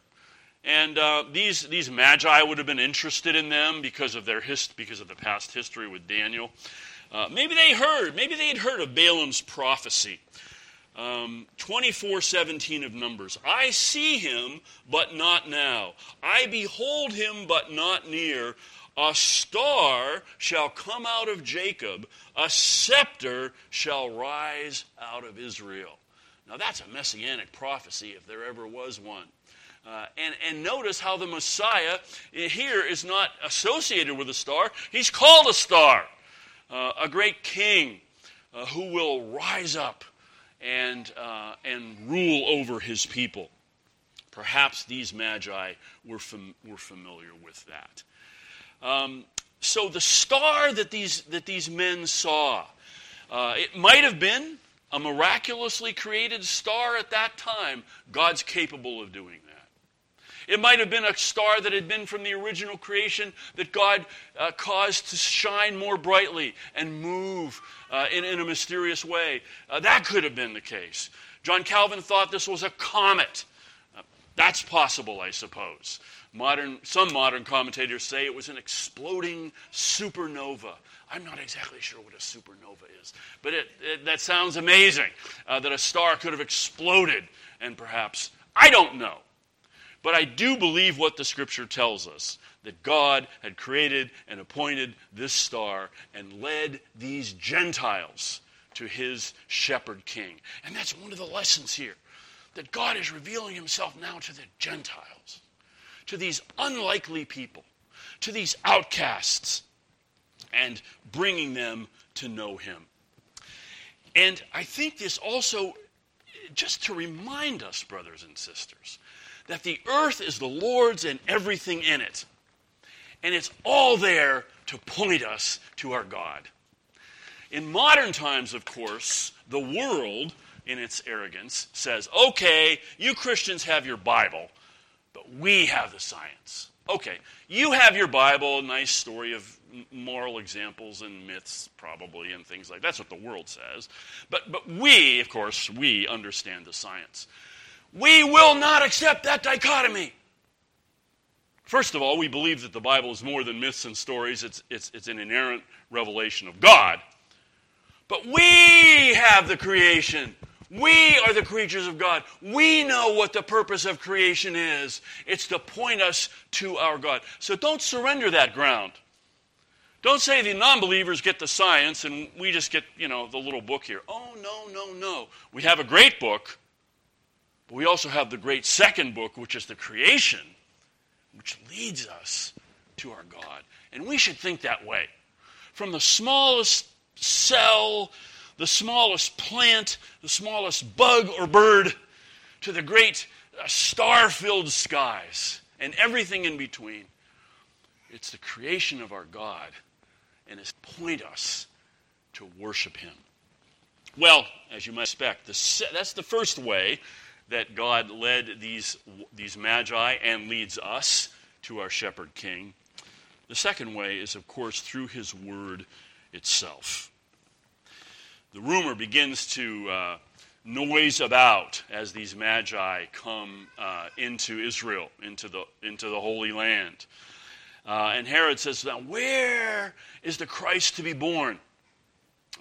And 0.63 0.98
uh, 0.98 1.24
these, 1.32 1.63
these 1.63 1.89
magi 1.89 2.41
would 2.44 2.58
have 2.58 2.68
been 2.68 2.80
interested 2.80 3.36
in 3.36 3.50
them 3.50 3.82
because 3.82 4.13
of 4.15 4.25
their 4.25 4.41
hist- 4.41 4.75
because 4.75 5.01
of 5.01 5.08
the 5.08 5.15
past 5.15 5.53
history 5.53 5.88
with 5.88 6.08
Daniel. 6.08 6.51
Uh, 7.12 7.27
maybe 7.32 7.56
they 7.56 7.74
heard, 7.74 8.15
maybe 8.15 8.36
they 8.36 8.48
had 8.48 8.58
heard 8.58 8.80
of 8.80 8.94
Balaam's 8.94 9.41
prophecy. 9.41 10.20
Um, 10.96 11.48
24:17 11.58 12.86
of 12.86 12.94
Numbers. 12.94 13.39
I 13.46 13.72
see 13.72 14.18
him, 14.18 14.62
but 14.89 15.15
not 15.15 15.50
now. 15.50 15.94
I 16.22 16.48
behold 16.48 17.13
him, 17.13 17.48
but 17.48 17.72
not 17.72 18.10
near. 18.10 18.56
A 18.98 19.15
star 19.15 20.22
shall 20.38 20.70
come 20.70 21.06
out 21.06 21.30
of 21.30 21.46
Jacob, 21.46 22.08
a 22.36 22.50
scepter 22.50 23.53
shall 23.70 24.10
rise 24.10 24.84
out 25.00 25.24
of 25.24 25.39
Israel. 25.39 25.98
Now 26.48 26.58
that's 26.58 26.82
a 26.82 26.88
messianic 26.89 27.53
prophecy 27.53 28.12
if 28.12 28.27
there 28.27 28.44
ever 28.44 28.68
was 28.68 29.00
one. 29.00 29.27
Uh, 29.85 30.05
and, 30.17 30.35
and 30.47 30.63
notice 30.63 31.00
how 31.00 31.17
the 31.17 31.25
Messiah 31.25 31.97
here 32.31 32.85
is 32.85 33.03
not 33.03 33.31
associated 33.43 34.15
with 34.15 34.29
a 34.29 34.33
star, 34.33 34.71
he's 34.91 35.09
called 35.09 35.47
a 35.47 35.53
star, 35.53 36.03
uh, 36.69 36.91
a 37.01 37.09
great 37.09 37.41
king 37.41 38.00
uh, 38.53 38.65
who 38.67 38.91
will 38.91 39.27
rise 39.31 39.75
up 39.75 40.03
and, 40.61 41.11
uh, 41.17 41.55
and 41.65 41.97
rule 42.07 42.45
over 42.47 42.79
his 42.79 43.05
people. 43.05 43.50
Perhaps 44.29 44.83
these 44.83 45.13
magi 45.13 45.73
were, 46.05 46.19
fam- 46.19 46.55
were 46.65 46.77
familiar 46.77 47.31
with 47.43 47.65
that. 47.65 48.03
Um, 48.88 49.25
so 49.61 49.89
the 49.89 50.01
star 50.01 50.73
that 50.73 50.91
these, 50.91 51.21
that 51.23 51.45
these 51.45 51.69
men 51.69 52.07
saw, 52.07 52.65
uh, 53.31 53.55
it 53.57 53.75
might 53.75 54.03
have 54.03 54.19
been 54.19 54.57
a 54.91 55.00
miraculously 55.00 55.93
created 55.93 56.43
star 56.43 56.97
at 56.97 57.11
that 57.11 57.38
time. 57.38 57.83
God's 58.11 58.43
capable 58.43 59.01
of 59.01 59.11
doing 59.11 59.39
that. 59.47 59.61
It 60.48 60.60
might 60.60 60.79
have 60.79 60.89
been 60.89 61.05
a 61.05 61.15
star 61.15 61.62
that 61.62 61.74
had 61.74 61.88
been 61.88 62.05
from 62.05 62.24
the 62.24 62.33
original 62.33 62.77
creation 62.77 63.33
that 63.55 63.71
God 63.71 64.05
uh, 64.38 64.51
caused 64.51 65.10
to 65.10 65.15
shine 65.15 65.77
more 65.77 65.98
brightly 65.98 66.55
and 66.75 67.01
move 67.01 67.62
uh, 67.89 68.07
in, 68.12 68.24
in, 68.24 68.39
a 68.39 68.45
mysterious 68.45 69.03
way. 69.03 69.41
Uh, 69.69 69.79
that 69.79 70.05
could 70.05 70.24
have 70.24 70.36
been 70.36 70.53
the 70.53 70.62
case. 70.62 71.10
John 71.43 71.63
Calvin 71.63 72.01
thought 72.01 72.31
this 72.31 72.48
was 72.48 72.63
a 72.63 72.69
comet. 72.71 73.45
Uh, 73.98 74.01
that's 74.36 74.62
possible, 74.62 75.21
I 75.21 75.31
suppose. 75.31 76.00
Modern, 76.33 76.79
some 76.83 77.12
modern 77.12 77.43
commentators 77.43 78.03
say 78.03 78.25
it 78.25 78.33
was 78.33 78.48
an 78.48 78.57
exploding 78.57 79.51
supernova. 79.74 80.75
I'm 81.12 81.25
not 81.25 81.39
exactly 81.39 81.81
sure 81.81 82.00
what 82.00 82.13
a 82.13 82.17
supernova 82.17 82.88
is, 83.01 83.12
but 83.41 83.53
it, 83.53 83.67
it, 83.81 84.05
that 84.05 84.21
sounds 84.21 84.55
amazing 84.55 85.10
uh, 85.45 85.60
that 85.60 85.74
a 85.74 85.77
star 85.77 86.15
could 86.15 86.31
have 86.31 86.39
exploded 86.39 87.25
and 87.60 87.77
perhaps, 87.77 88.31
I 88.55 88.69
don't 88.69 88.95
know. 88.95 89.17
But 90.03 90.15
I 90.15 90.24
do 90.24 90.58
believe 90.58 90.98
what 90.98 91.15
the 91.15 91.24
scripture 91.24 91.65
tells 91.65 92.08
us 92.08 92.39
that 92.63 92.81
God 92.84 93.27
had 93.41 93.58
created 93.58 94.10
and 94.27 94.39
appointed 94.39 94.96
this 95.13 95.34
star 95.34 95.89
and 96.13 96.41
led 96.41 96.79
these 96.96 97.34
Gentiles 97.34 98.41
to 98.75 98.86
his 98.86 99.34
shepherd 99.48 100.05
king. 100.05 100.36
And 100.65 100.75
that's 100.75 100.98
one 100.98 101.12
of 101.12 101.17
the 101.17 101.25
lessons 101.25 101.74
here 101.74 101.96
that 102.55 102.72
God 102.72 102.98
is 102.98 103.12
revealing 103.12 103.55
himself 103.55 103.96
now 104.01 104.20
to 104.20 104.34
the 104.34 104.41
Gentiles, 104.60 105.41
to 106.08 106.17
these 106.17 106.41
unlikely 106.58 107.25
people, 107.25 107.63
to 108.22 108.31
these 108.31 108.55
outcasts, 108.65 109.63
and 110.53 110.81
bringing 111.12 111.53
them 111.53 111.88
to 112.15 112.27
know 112.27 112.58
him. 112.58 112.86
And 114.15 114.41
I 114.53 114.63
think 114.63 114.98
this 114.98 115.17
also, 115.17 115.74
just 116.53 116.84
to 116.86 116.93
remind 116.93 117.63
us, 117.63 117.84
brothers 117.84 118.24
and 118.24 118.38
sisters, 118.38 119.00
that 119.51 119.63
the 119.63 119.79
earth 119.88 120.22
is 120.22 120.39
the 120.39 120.48
Lord's 120.48 121.05
and 121.05 121.20
everything 121.27 121.81
in 121.81 122.01
it. 122.01 122.25
And 123.24 123.36
it's 123.36 123.51
all 123.63 123.98
there 123.98 124.46
to 124.67 124.77
point 124.79 125.24
us 125.24 125.60
to 125.77 125.91
our 125.91 126.03
God. 126.03 126.48
In 127.51 127.72
modern 127.72 128.13
times, 128.13 128.53
of 128.53 128.65
course, 128.65 129.34
the 129.50 129.60
world, 129.60 130.34
in 130.65 130.79
its 130.79 131.03
arrogance, 131.05 131.67
says, 131.74 132.08
okay, 132.27 132.79
you 132.98 133.13
Christians 133.13 133.63
have 133.65 133.86
your 133.86 133.98
Bible, 133.98 134.48
but 135.13 135.29
we 135.36 135.65
have 135.65 135.91
the 135.91 136.00
science. 136.00 136.70
Okay, 136.89 137.17
you 137.48 137.72
have 137.74 137.96
your 137.96 138.08
Bible, 138.08 138.62
nice 138.62 138.91
story 138.91 139.34
of 139.34 139.60
moral 139.91 140.39
examples 140.39 141.01
and 141.01 141.27
myths, 141.27 141.70
probably, 141.77 142.31
and 142.31 142.46
things 142.46 142.70
like 142.70 142.81
that. 142.81 142.88
That's 142.88 143.00
what 143.00 143.10
the 143.10 143.15
world 143.27 143.48
says. 143.48 143.88
But, 144.29 144.51
but 144.51 144.67
we, 144.70 145.20
of 145.20 145.29
course, 145.29 145.70
we 145.70 146.08
understand 146.08 146.65
the 146.65 146.74
science. 146.74 147.27
We 147.93 148.24
will 148.24 148.55
not 148.55 148.83
accept 148.83 149.24
that 149.24 149.43
dichotomy. 149.43 150.13
First 151.63 151.95
of 151.95 152.01
all, 152.01 152.17
we 152.17 152.27
believe 152.27 152.62
that 152.63 152.74
the 152.74 152.81
Bible 152.81 153.12
is 153.12 153.24
more 153.24 153.43
than 153.43 153.60
myths 153.60 153.86
and 153.86 153.95
stories, 153.95 154.43
it's, 154.43 154.62
it's, 154.69 154.91
it's 154.93 155.07
an 155.07 155.19
inerrant 155.19 155.63
revelation 155.89 156.48
of 156.48 156.60
God. 156.60 157.00
But 158.07 158.25
we 158.25 159.13
have 159.13 159.48
the 159.48 159.55
creation. 159.55 160.36
We 160.69 161.17
are 161.25 161.33
the 161.33 161.43
creatures 161.43 161.88
of 161.88 161.98
God. 161.98 162.24
We 162.41 162.83
know 162.83 163.13
what 163.13 163.33
the 163.33 163.41
purpose 163.41 163.86
of 163.86 164.00
creation 164.00 164.55
is. 164.55 165.01
It's 165.25 165.48
to 165.48 165.60
point 165.60 166.01
us 166.01 166.29
to 166.51 166.77
our 166.77 166.98
God. 166.98 167.21
So 167.39 167.55
don't 167.55 167.81
surrender 167.81 168.31
that 168.31 168.53
ground. 168.53 168.93
Don't 170.01 170.21
say 170.21 170.41
the 170.41 170.53
non 170.53 170.79
believers 170.79 171.21
get 171.21 171.39
the 171.39 171.48
science 171.48 172.05
and 172.05 172.27
we 172.38 172.51
just 172.51 172.71
get, 172.71 172.83
you 172.98 173.07
know, 173.07 173.27
the 173.27 173.38
little 173.38 173.62
book 173.62 173.83
here. 173.83 174.01
Oh, 174.07 174.33
no, 174.41 174.67
no, 174.74 174.93
no. 174.93 175.27
We 175.53 175.62
have 175.63 175.79
a 175.79 175.83
great 175.83 176.19
book 176.19 176.57
but 177.71 177.77
we 177.77 177.85
also 177.85 178.09
have 178.09 178.29
the 178.29 178.37
great 178.37 178.65
second 178.65 179.15
book, 179.15 179.37
which 179.37 179.55
is 179.55 179.65
the 179.65 179.75
creation, 179.75 180.41
which 181.37 181.57
leads 181.69 182.05
us 182.05 182.51
to 182.97 183.11
our 183.11 183.23
God. 183.29 183.63
And 183.93 184.05
we 184.05 184.17
should 184.17 184.35
think 184.35 184.61
that 184.61 184.85
way. 184.85 185.05
From 185.71 185.93
the 185.93 185.99
smallest 186.01 186.89
cell, 187.15 188.11
the 188.57 188.67
smallest 188.67 189.37
plant, 189.37 189.99
the 190.21 190.27
smallest 190.27 190.97
bug 190.97 191.29
or 191.39 191.47
bird, 191.47 191.93
to 192.59 192.73
the 192.73 192.81
great 192.81 193.25
uh, 193.57 193.65
star 193.67 194.29
filled 194.29 194.69
skies 194.69 195.61
and 195.79 195.95
everything 195.95 196.43
in 196.43 196.57
between. 196.57 197.05
It's 198.09 198.31
the 198.31 198.37
creation 198.37 199.01
of 199.01 199.13
our 199.13 199.25
God, 199.31 199.69
and 200.49 200.59
it's 200.59 200.73
point 200.97 201.21
us 201.23 201.67
to 202.33 202.49
worship 202.59 202.97
Him. 202.97 203.13
Well, 204.17 204.45
as 204.73 204.85
you 204.85 204.91
might 204.91 205.03
expect, 205.03 205.45
the, 205.45 205.87
that's 205.93 206.11
the 206.11 206.21
first 206.21 206.59
way 206.59 206.99
that 207.51 207.75
God 207.75 208.10
led 208.10 208.60
these, 208.60 208.98
these 209.34 209.55
magi 209.55 210.13
and 210.24 210.48
leads 210.48 210.77
us 210.79 211.29
to 211.63 211.79
our 211.79 211.89
shepherd 211.89 212.34
king. 212.34 212.74
The 213.48 213.55
second 213.55 213.93
way 213.93 214.17
is, 214.17 214.36
of 214.36 214.48
course, 214.48 214.81
through 214.81 215.08
his 215.08 215.36
word 215.36 215.86
itself. 216.34 217.12
The 218.53 218.62
rumor 218.62 218.96
begins 218.96 219.48
to 219.53 219.89
uh, 219.89 220.17
noise 220.63 221.22
about 221.22 221.84
as 221.91 222.13
these 222.13 222.36
magi 222.36 223.05
come 223.12 223.67
uh, 223.77 224.08
into 224.17 224.60
Israel, 224.60 225.10
into 225.22 225.50
the, 225.50 225.63
into 225.84 226.10
the 226.10 226.20
Holy 226.20 226.51
Land. 226.51 227.05
Uh, 227.86 228.13
and 228.15 228.27
Herod 228.27 228.60
says, 228.60 228.86
Now, 228.86 229.00
where 229.00 229.93
is 230.24 230.38
the 230.38 230.46
Christ 230.46 230.96
to 230.98 231.03
be 231.03 231.13
born? 231.13 231.60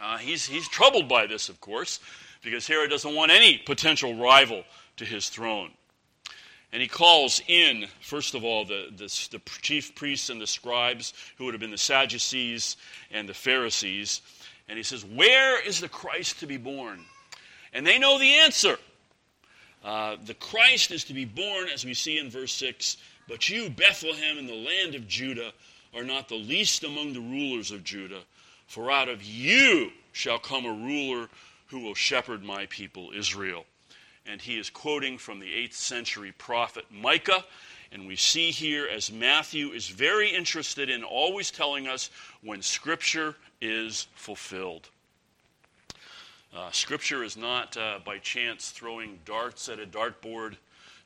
Uh, 0.03 0.19
he's, 0.19 0.47
he's 0.47 0.69
troubled 0.69 1.09
by 1.09 1.27
this, 1.27 1.49
of 1.49 1.61
course, 1.61 2.01
because 2.43 2.67
Herod 2.67 2.91
doesn't 2.91 3.15
want 3.15 3.31
any 3.31 3.59
potential 3.59 4.17
rival 4.17 4.65
to 5.01 5.07
his 5.07 5.31
throne. 5.31 5.71
And 6.73 6.81
he 6.81 6.87
calls 6.87 7.41
in, 7.49 7.87
first 8.03 8.35
of 8.35 8.45
all, 8.45 8.67
the, 8.67 8.89
the, 8.91 9.07
the, 9.33 9.41
chief 9.63 9.95
priests 9.95 10.29
and 10.29 10.41
the 10.41 10.47
scribes, 10.47 11.15
who 11.37 11.47
would 11.47 11.55
have 11.55 11.61
been 11.61 11.71
the 11.71 11.79
Sadducees 11.79 12.77
and 13.11 13.27
the 13.27 13.35
Pharisees. 13.35 14.21
And 14.69 14.77
he 14.77 14.85
says, 14.85 15.05
Where 15.05 15.61
is 15.67 15.81
the 15.81 15.89
Christ 15.89 16.41
to 16.41 16.47
be 16.47 16.59
born? 16.59 17.01
And 17.73 17.87
they 17.87 17.99
know 17.99 18.19
the 18.19 18.35
answer. 18.41 18.77
Uh, 19.83 20.17
the 20.27 20.35
Christ 20.35 20.91
is 20.91 21.05
to 21.05 21.15
be 21.15 21.25
born, 21.25 21.69
as 21.73 21.87
we 21.87 21.95
see 21.95 22.19
in 22.19 22.31
verse 22.31 22.53
6. 22.53 22.99
But 23.27 23.49
you, 23.49 23.71
Bethlehem, 23.71 24.39
in 24.39 24.47
the 24.47 24.55
land 24.55 24.95
of 24.95 25.09
Judah, 25.09 25.53
are 25.97 26.05
not 26.05 26.29
the 26.29 26.35
least 26.35 26.85
among 26.85 27.15
the 27.15 27.21
rulers 27.21 27.71
of 27.71 27.83
Judah, 27.85 28.21
for 28.67 28.91
out 28.91 29.09
of 29.09 29.25
you 29.25 29.91
shall 30.13 30.39
come 30.39 30.67
a 30.67 30.73
ruler 30.73 31.29
who 31.69 31.81
will 31.81 31.95
shepherd 31.95 32.45
my 32.45 32.67
people 32.67 33.13
Israel 33.17 33.65
and 34.31 34.41
he 34.41 34.59
is 34.59 34.71
quoting 34.71 35.19
from 35.19 35.41
the 35.41 35.47
8th 35.47 35.75
century 35.75 36.33
prophet 36.37 36.85
Micah 36.91 37.45
And 37.93 38.07
we 38.07 38.15
see 38.15 38.53
here 38.53 38.87
as 38.87 39.11
Matthew 39.11 39.71
is 39.71 39.89
very 39.89 40.31
interested 40.31 40.89
in 40.89 41.03
always 41.03 41.51
telling 41.51 41.89
us 41.89 42.11
when 42.43 42.63
Scripture 42.63 43.35
is 43.61 44.07
fulfilled. 44.15 44.89
Uh, 46.55 46.71
scripture 46.73 47.23
is 47.23 47.37
not 47.37 47.77
uh, 47.77 48.01
by 48.05 48.19
chance 48.19 48.71
throwing 48.71 49.19
darts 49.25 49.69
at 49.69 49.79
a 49.79 49.87
dartboard. 49.87 50.57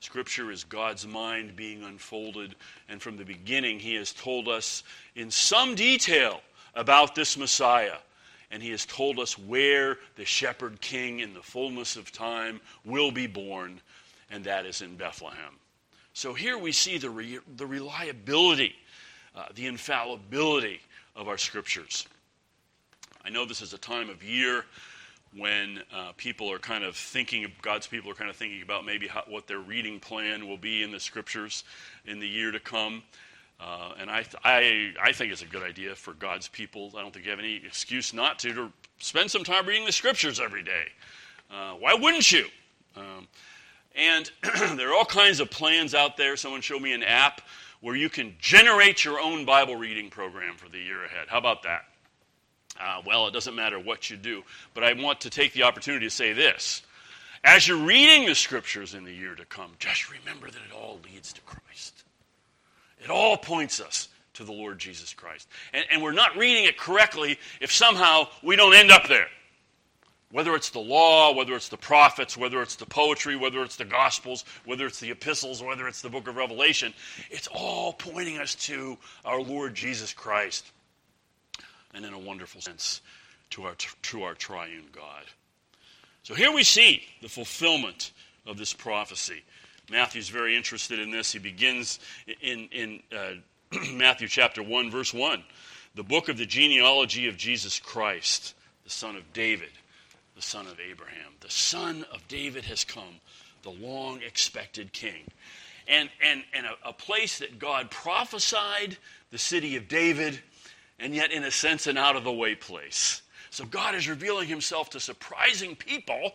Scripture 0.00 0.50
is 0.50 0.64
God's 0.64 1.06
mind 1.06 1.54
being 1.54 1.82
unfolded. 1.82 2.54
And 2.88 3.00
from 3.00 3.18
the 3.18 3.24
beginning, 3.24 3.78
He 3.78 3.94
has 3.96 4.12
told 4.12 4.48
us 4.48 4.84
in 5.14 5.30
some 5.30 5.74
detail 5.74 6.40
about 6.74 7.14
this 7.14 7.36
Messiah. 7.36 7.98
And 8.54 8.62
He 8.62 8.70
has 8.70 8.86
told 8.86 9.18
us 9.18 9.36
where 9.36 9.98
the 10.14 10.24
shepherd 10.24 10.80
king 10.80 11.18
in 11.18 11.34
the 11.34 11.42
fullness 11.42 11.96
of 11.96 12.12
time 12.12 12.60
will 12.84 13.10
be 13.10 13.26
born, 13.26 13.80
and 14.30 14.44
that 14.44 14.64
is 14.64 14.80
in 14.80 14.94
Bethlehem. 14.94 15.58
So 16.12 16.34
here 16.34 16.56
we 16.56 16.70
see 16.70 16.96
the, 16.96 17.10
re- 17.10 17.40
the 17.56 17.66
reliability, 17.66 18.76
uh, 19.34 19.46
the 19.56 19.66
infallibility 19.66 20.80
of 21.16 21.26
our 21.26 21.36
scriptures. 21.36 22.06
I 23.24 23.30
know 23.30 23.44
this 23.44 23.60
is 23.60 23.72
a 23.72 23.78
time 23.78 24.08
of 24.08 24.22
year 24.22 24.64
when 25.36 25.82
uh, 25.92 26.12
people 26.16 26.52
are 26.52 26.60
kind 26.60 26.84
of 26.84 26.94
thinking, 26.94 27.50
God's 27.60 27.88
people 27.88 28.08
are 28.08 28.14
kind 28.14 28.30
of 28.30 28.36
thinking 28.36 28.62
about 28.62 28.84
maybe 28.84 29.08
how, 29.08 29.24
what 29.26 29.48
their 29.48 29.58
reading 29.58 29.98
plan 29.98 30.46
will 30.46 30.58
be 30.58 30.84
in 30.84 30.92
the 30.92 31.00
scriptures 31.00 31.64
in 32.06 32.20
the 32.20 32.28
year 32.28 32.52
to 32.52 32.60
come. 32.60 33.02
Uh, 33.64 33.94
and 33.98 34.10
I, 34.10 34.22
th- 34.22 34.36
I, 34.44 34.92
I 35.02 35.12
think 35.12 35.32
it's 35.32 35.40
a 35.40 35.46
good 35.46 35.62
idea 35.62 35.94
for 35.94 36.12
God's 36.12 36.48
people. 36.48 36.92
I 36.96 37.00
don't 37.00 37.14
think 37.14 37.24
you 37.24 37.30
have 37.30 37.40
any 37.40 37.62
excuse 37.64 38.12
not 38.12 38.38
to, 38.40 38.52
to 38.52 38.72
spend 38.98 39.30
some 39.30 39.42
time 39.42 39.64
reading 39.64 39.86
the 39.86 39.92
scriptures 39.92 40.38
every 40.38 40.62
day. 40.62 40.84
Uh, 41.50 41.72
why 41.72 41.94
wouldn't 41.94 42.30
you? 42.30 42.44
Um, 42.94 43.26
and 43.94 44.30
there 44.76 44.90
are 44.90 44.94
all 44.94 45.06
kinds 45.06 45.40
of 45.40 45.50
plans 45.50 45.94
out 45.94 46.18
there. 46.18 46.36
Someone 46.36 46.60
showed 46.60 46.82
me 46.82 46.92
an 46.92 47.02
app 47.02 47.40
where 47.80 47.96
you 47.96 48.10
can 48.10 48.34
generate 48.38 49.02
your 49.02 49.18
own 49.18 49.46
Bible 49.46 49.76
reading 49.76 50.10
program 50.10 50.56
for 50.56 50.68
the 50.68 50.78
year 50.78 51.02
ahead. 51.04 51.28
How 51.28 51.38
about 51.38 51.62
that? 51.62 51.86
Uh, 52.78 53.00
well, 53.06 53.28
it 53.28 53.30
doesn't 53.30 53.54
matter 53.54 53.78
what 53.78 54.10
you 54.10 54.16
do. 54.18 54.42
But 54.74 54.84
I 54.84 54.92
want 54.92 55.22
to 55.22 55.30
take 55.30 55.54
the 55.54 55.62
opportunity 55.62 56.04
to 56.04 56.10
say 56.10 56.34
this. 56.34 56.82
As 57.42 57.66
you're 57.66 57.78
reading 57.78 58.26
the 58.26 58.34
scriptures 58.34 58.94
in 58.94 59.04
the 59.04 59.12
year 59.12 59.34
to 59.34 59.44
come, 59.46 59.70
just 59.78 60.10
remember 60.10 60.48
that 60.50 60.56
it 60.68 60.74
all 60.74 61.00
leads 61.10 61.32
to 61.32 61.40
Christ. 61.42 62.04
It 63.04 63.10
all 63.10 63.36
points 63.36 63.80
us 63.80 64.08
to 64.34 64.44
the 64.44 64.52
Lord 64.52 64.78
Jesus 64.78 65.12
Christ. 65.12 65.46
And, 65.72 65.84
and 65.90 66.02
we're 66.02 66.12
not 66.12 66.36
reading 66.36 66.64
it 66.64 66.78
correctly 66.78 67.38
if 67.60 67.70
somehow 67.70 68.28
we 68.42 68.56
don't 68.56 68.74
end 68.74 68.90
up 68.90 69.06
there. 69.08 69.26
Whether 70.32 70.56
it's 70.56 70.70
the 70.70 70.80
law, 70.80 71.32
whether 71.32 71.54
it's 71.54 71.68
the 71.68 71.76
prophets, 71.76 72.36
whether 72.36 72.60
it's 72.60 72.74
the 72.74 72.86
poetry, 72.86 73.36
whether 73.36 73.62
it's 73.62 73.76
the 73.76 73.84
gospels, 73.84 74.44
whether 74.64 74.86
it's 74.86 74.98
the 74.98 75.12
epistles, 75.12 75.62
whether 75.62 75.86
it's 75.86 76.02
the 76.02 76.08
book 76.08 76.26
of 76.26 76.34
Revelation, 76.34 76.92
it's 77.30 77.46
all 77.48 77.92
pointing 77.92 78.38
us 78.38 78.56
to 78.56 78.98
our 79.24 79.40
Lord 79.40 79.74
Jesus 79.74 80.12
Christ 80.12 80.72
and 81.92 82.04
in 82.04 82.12
a 82.12 82.18
wonderful 82.18 82.60
sense 82.60 83.00
to 83.50 83.64
our, 83.64 83.74
to 84.02 84.22
our 84.24 84.34
triune 84.34 84.86
God. 84.92 85.24
So 86.24 86.34
here 86.34 86.50
we 86.50 86.64
see 86.64 87.04
the 87.22 87.28
fulfillment 87.28 88.10
of 88.46 88.56
this 88.56 88.72
prophecy. 88.72 89.44
Matthew's 89.90 90.28
very 90.28 90.56
interested 90.56 90.98
in 90.98 91.10
this. 91.10 91.32
He 91.32 91.38
begins 91.38 91.98
in, 92.40 92.68
in 92.72 93.02
uh, 93.16 93.34
Matthew 93.92 94.28
chapter 94.28 94.62
1, 94.62 94.90
verse 94.90 95.12
1. 95.12 95.42
The 95.94 96.02
book 96.02 96.28
of 96.28 96.38
the 96.38 96.46
genealogy 96.46 97.28
of 97.28 97.36
Jesus 97.36 97.78
Christ, 97.78 98.54
the 98.84 98.90
son 98.90 99.16
of 99.16 99.32
David, 99.32 99.70
the 100.34 100.42
son 100.42 100.66
of 100.66 100.78
Abraham. 100.80 101.32
The 101.40 101.50
son 101.50 102.04
of 102.12 102.26
David 102.28 102.64
has 102.64 102.84
come, 102.84 103.20
the 103.62 103.70
long 103.70 104.20
expected 104.26 104.92
king. 104.92 105.24
And, 105.86 106.08
and, 106.26 106.42
and 106.54 106.66
a, 106.66 106.88
a 106.88 106.92
place 106.92 107.38
that 107.38 107.58
God 107.58 107.90
prophesied, 107.90 108.96
the 109.30 109.38
city 109.38 109.76
of 109.76 109.86
David, 109.86 110.40
and 110.98 111.14
yet, 111.14 111.32
in 111.32 111.44
a 111.44 111.50
sense, 111.50 111.86
an 111.86 111.98
out 111.98 112.16
of 112.16 112.24
the 112.24 112.32
way 112.32 112.54
place. 112.54 113.22
So 113.50 113.64
God 113.64 113.94
is 113.94 114.08
revealing 114.08 114.48
himself 114.48 114.90
to 114.90 115.00
surprising 115.00 115.76
people 115.76 116.32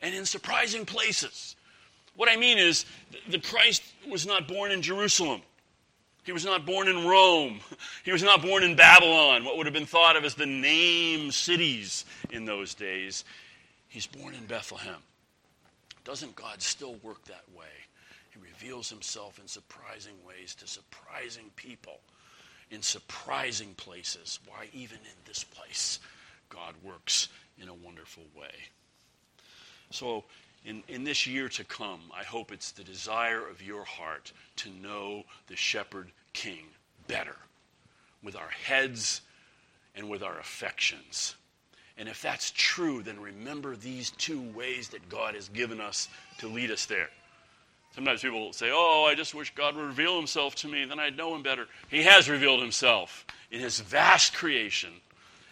and 0.00 0.14
in 0.14 0.24
surprising 0.24 0.86
places. 0.86 1.56
What 2.16 2.28
I 2.28 2.36
mean 2.36 2.58
is, 2.58 2.84
the 3.28 3.38
Christ 3.38 3.82
was 4.08 4.26
not 4.26 4.46
born 4.46 4.70
in 4.70 4.82
Jerusalem. 4.82 5.42
He 6.24 6.32
was 6.32 6.44
not 6.44 6.64
born 6.64 6.88
in 6.88 7.06
Rome. 7.06 7.60
He 8.04 8.12
was 8.12 8.22
not 8.22 8.40
born 8.40 8.62
in 8.62 8.76
Babylon, 8.76 9.44
what 9.44 9.56
would 9.56 9.66
have 9.66 9.74
been 9.74 9.86
thought 9.86 10.16
of 10.16 10.24
as 10.24 10.34
the 10.34 10.46
name 10.46 11.30
cities 11.30 12.04
in 12.30 12.44
those 12.44 12.74
days. 12.74 13.24
He's 13.88 14.06
born 14.06 14.34
in 14.34 14.46
Bethlehem. 14.46 15.00
Doesn't 16.04 16.36
God 16.36 16.62
still 16.62 16.94
work 17.02 17.24
that 17.26 17.44
way? 17.56 17.66
He 18.30 18.40
reveals 18.40 18.88
himself 18.88 19.38
in 19.38 19.46
surprising 19.48 20.14
ways 20.26 20.54
to 20.56 20.66
surprising 20.66 21.50
people 21.56 22.00
in 22.70 22.82
surprising 22.82 23.74
places. 23.74 24.40
Why, 24.46 24.68
even 24.72 24.98
in 24.98 25.16
this 25.26 25.44
place, 25.44 26.00
God 26.48 26.74
works 26.82 27.28
in 27.60 27.68
a 27.68 27.74
wonderful 27.74 28.24
way. 28.38 28.52
So, 29.90 30.24
in, 30.64 30.82
in 30.88 31.04
this 31.04 31.26
year 31.26 31.48
to 31.50 31.64
come, 31.64 32.00
I 32.18 32.24
hope 32.24 32.50
it's 32.50 32.72
the 32.72 32.84
desire 32.84 33.46
of 33.46 33.62
your 33.62 33.84
heart 33.84 34.32
to 34.56 34.70
know 34.70 35.24
the 35.46 35.56
shepherd 35.56 36.10
king 36.32 36.64
better 37.06 37.36
with 38.22 38.34
our 38.34 38.48
heads 38.48 39.20
and 39.94 40.08
with 40.08 40.22
our 40.22 40.38
affections. 40.38 41.36
And 41.98 42.08
if 42.08 42.22
that's 42.22 42.50
true, 42.50 43.02
then 43.02 43.20
remember 43.20 43.76
these 43.76 44.10
two 44.10 44.40
ways 44.40 44.88
that 44.88 45.08
God 45.08 45.34
has 45.34 45.48
given 45.48 45.80
us 45.80 46.08
to 46.38 46.48
lead 46.48 46.70
us 46.70 46.86
there. 46.86 47.10
Sometimes 47.94 48.22
people 48.22 48.52
say, 48.52 48.70
Oh, 48.72 49.06
I 49.08 49.14
just 49.14 49.34
wish 49.34 49.54
God 49.54 49.76
would 49.76 49.84
reveal 49.84 50.16
himself 50.16 50.56
to 50.56 50.68
me, 50.68 50.84
then 50.84 50.98
I'd 50.98 51.16
know 51.16 51.34
him 51.34 51.42
better. 51.42 51.66
He 51.88 52.02
has 52.02 52.28
revealed 52.28 52.60
himself 52.60 53.24
in 53.52 53.60
his 53.60 53.78
vast 53.78 54.34
creation 54.34 54.90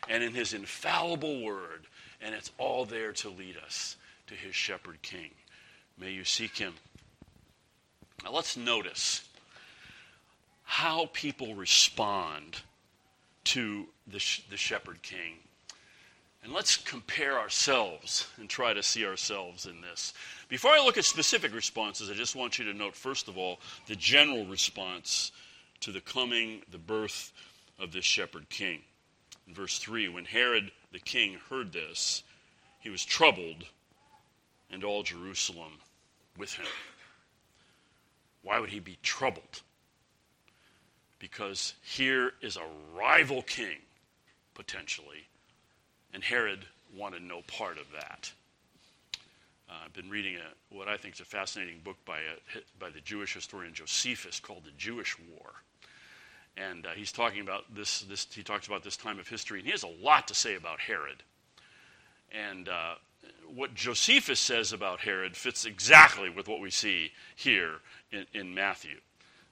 and 0.08 0.24
in 0.24 0.34
his 0.34 0.52
infallible 0.52 1.42
word, 1.42 1.86
and 2.20 2.34
it's 2.34 2.50
all 2.58 2.84
there 2.84 3.12
to 3.12 3.28
lead 3.28 3.56
us 3.64 3.96
to 4.32 4.38
his 4.38 4.54
shepherd 4.54 5.00
king. 5.02 5.30
May 5.98 6.10
you 6.12 6.24
seek 6.24 6.56
him. 6.56 6.74
Now 8.24 8.32
let's 8.32 8.56
notice 8.56 9.28
how 10.64 11.10
people 11.12 11.54
respond 11.54 12.56
to 13.44 13.86
the, 14.06 14.24
the 14.48 14.56
shepherd 14.56 15.02
king. 15.02 15.34
And 16.42 16.52
let's 16.52 16.76
compare 16.76 17.38
ourselves 17.38 18.26
and 18.38 18.48
try 18.48 18.72
to 18.72 18.82
see 18.82 19.04
ourselves 19.04 19.66
in 19.66 19.80
this. 19.80 20.14
Before 20.48 20.72
I 20.72 20.82
look 20.82 20.98
at 20.98 21.04
specific 21.04 21.54
responses, 21.54 22.10
I 22.10 22.14
just 22.14 22.34
want 22.34 22.58
you 22.58 22.64
to 22.64 22.74
note, 22.74 22.96
first 22.96 23.28
of 23.28 23.36
all, 23.36 23.60
the 23.86 23.94
general 23.94 24.46
response 24.46 25.30
to 25.80 25.92
the 25.92 26.00
coming, 26.00 26.62
the 26.70 26.78
birth 26.78 27.32
of 27.78 27.92
this 27.92 28.04
shepherd 28.04 28.48
king. 28.48 28.80
In 29.46 29.54
verse 29.54 29.78
3, 29.78 30.08
when 30.08 30.24
Herod 30.24 30.72
the 30.90 31.00
king 31.00 31.38
heard 31.50 31.72
this, 31.72 32.22
he 32.80 32.90
was 32.90 33.04
troubled, 33.04 33.66
and 34.72 34.82
all 34.82 35.02
Jerusalem 35.02 35.72
with 36.38 36.54
him. 36.54 36.66
Why 38.42 38.58
would 38.58 38.70
he 38.70 38.80
be 38.80 38.98
troubled? 39.02 39.62
Because 41.18 41.74
here 41.82 42.32
is 42.40 42.56
a 42.56 42.98
rival 42.98 43.42
king, 43.42 43.76
potentially, 44.54 45.28
and 46.12 46.24
Herod 46.24 46.66
wanted 46.96 47.22
no 47.22 47.42
part 47.42 47.78
of 47.78 47.86
that. 47.92 48.32
Uh, 49.68 49.74
I've 49.84 49.92
been 49.92 50.10
reading 50.10 50.36
a, 50.36 50.74
what 50.74 50.88
I 50.88 50.96
think 50.96 51.14
is 51.14 51.20
a 51.20 51.24
fascinating 51.24 51.78
book 51.84 51.96
by, 52.04 52.18
a, 52.18 52.58
by 52.78 52.90
the 52.90 53.00
Jewish 53.00 53.34
historian 53.34 53.72
Josephus 53.72 54.40
called 54.40 54.64
The 54.64 54.72
Jewish 54.76 55.16
War. 55.30 55.52
And 56.56 56.84
uh, 56.84 56.90
he's 56.90 57.12
talking 57.12 57.40
about 57.40 57.74
this, 57.74 58.00
this, 58.02 58.26
he 58.30 58.42
talks 58.42 58.66
about 58.66 58.82
this 58.82 58.96
time 58.96 59.18
of 59.18 59.28
history, 59.28 59.60
and 59.60 59.66
he 59.66 59.70
has 59.70 59.84
a 59.84 60.02
lot 60.02 60.28
to 60.28 60.34
say 60.34 60.56
about 60.56 60.80
Herod. 60.80 61.22
And 62.30 62.68
uh, 62.68 62.94
what 63.54 63.74
Josephus 63.74 64.40
says 64.40 64.72
about 64.72 65.00
Herod 65.00 65.36
fits 65.36 65.64
exactly 65.64 66.30
with 66.30 66.48
what 66.48 66.60
we 66.60 66.70
see 66.70 67.12
here 67.36 67.74
in, 68.10 68.26
in 68.32 68.54
Matthew. 68.54 68.96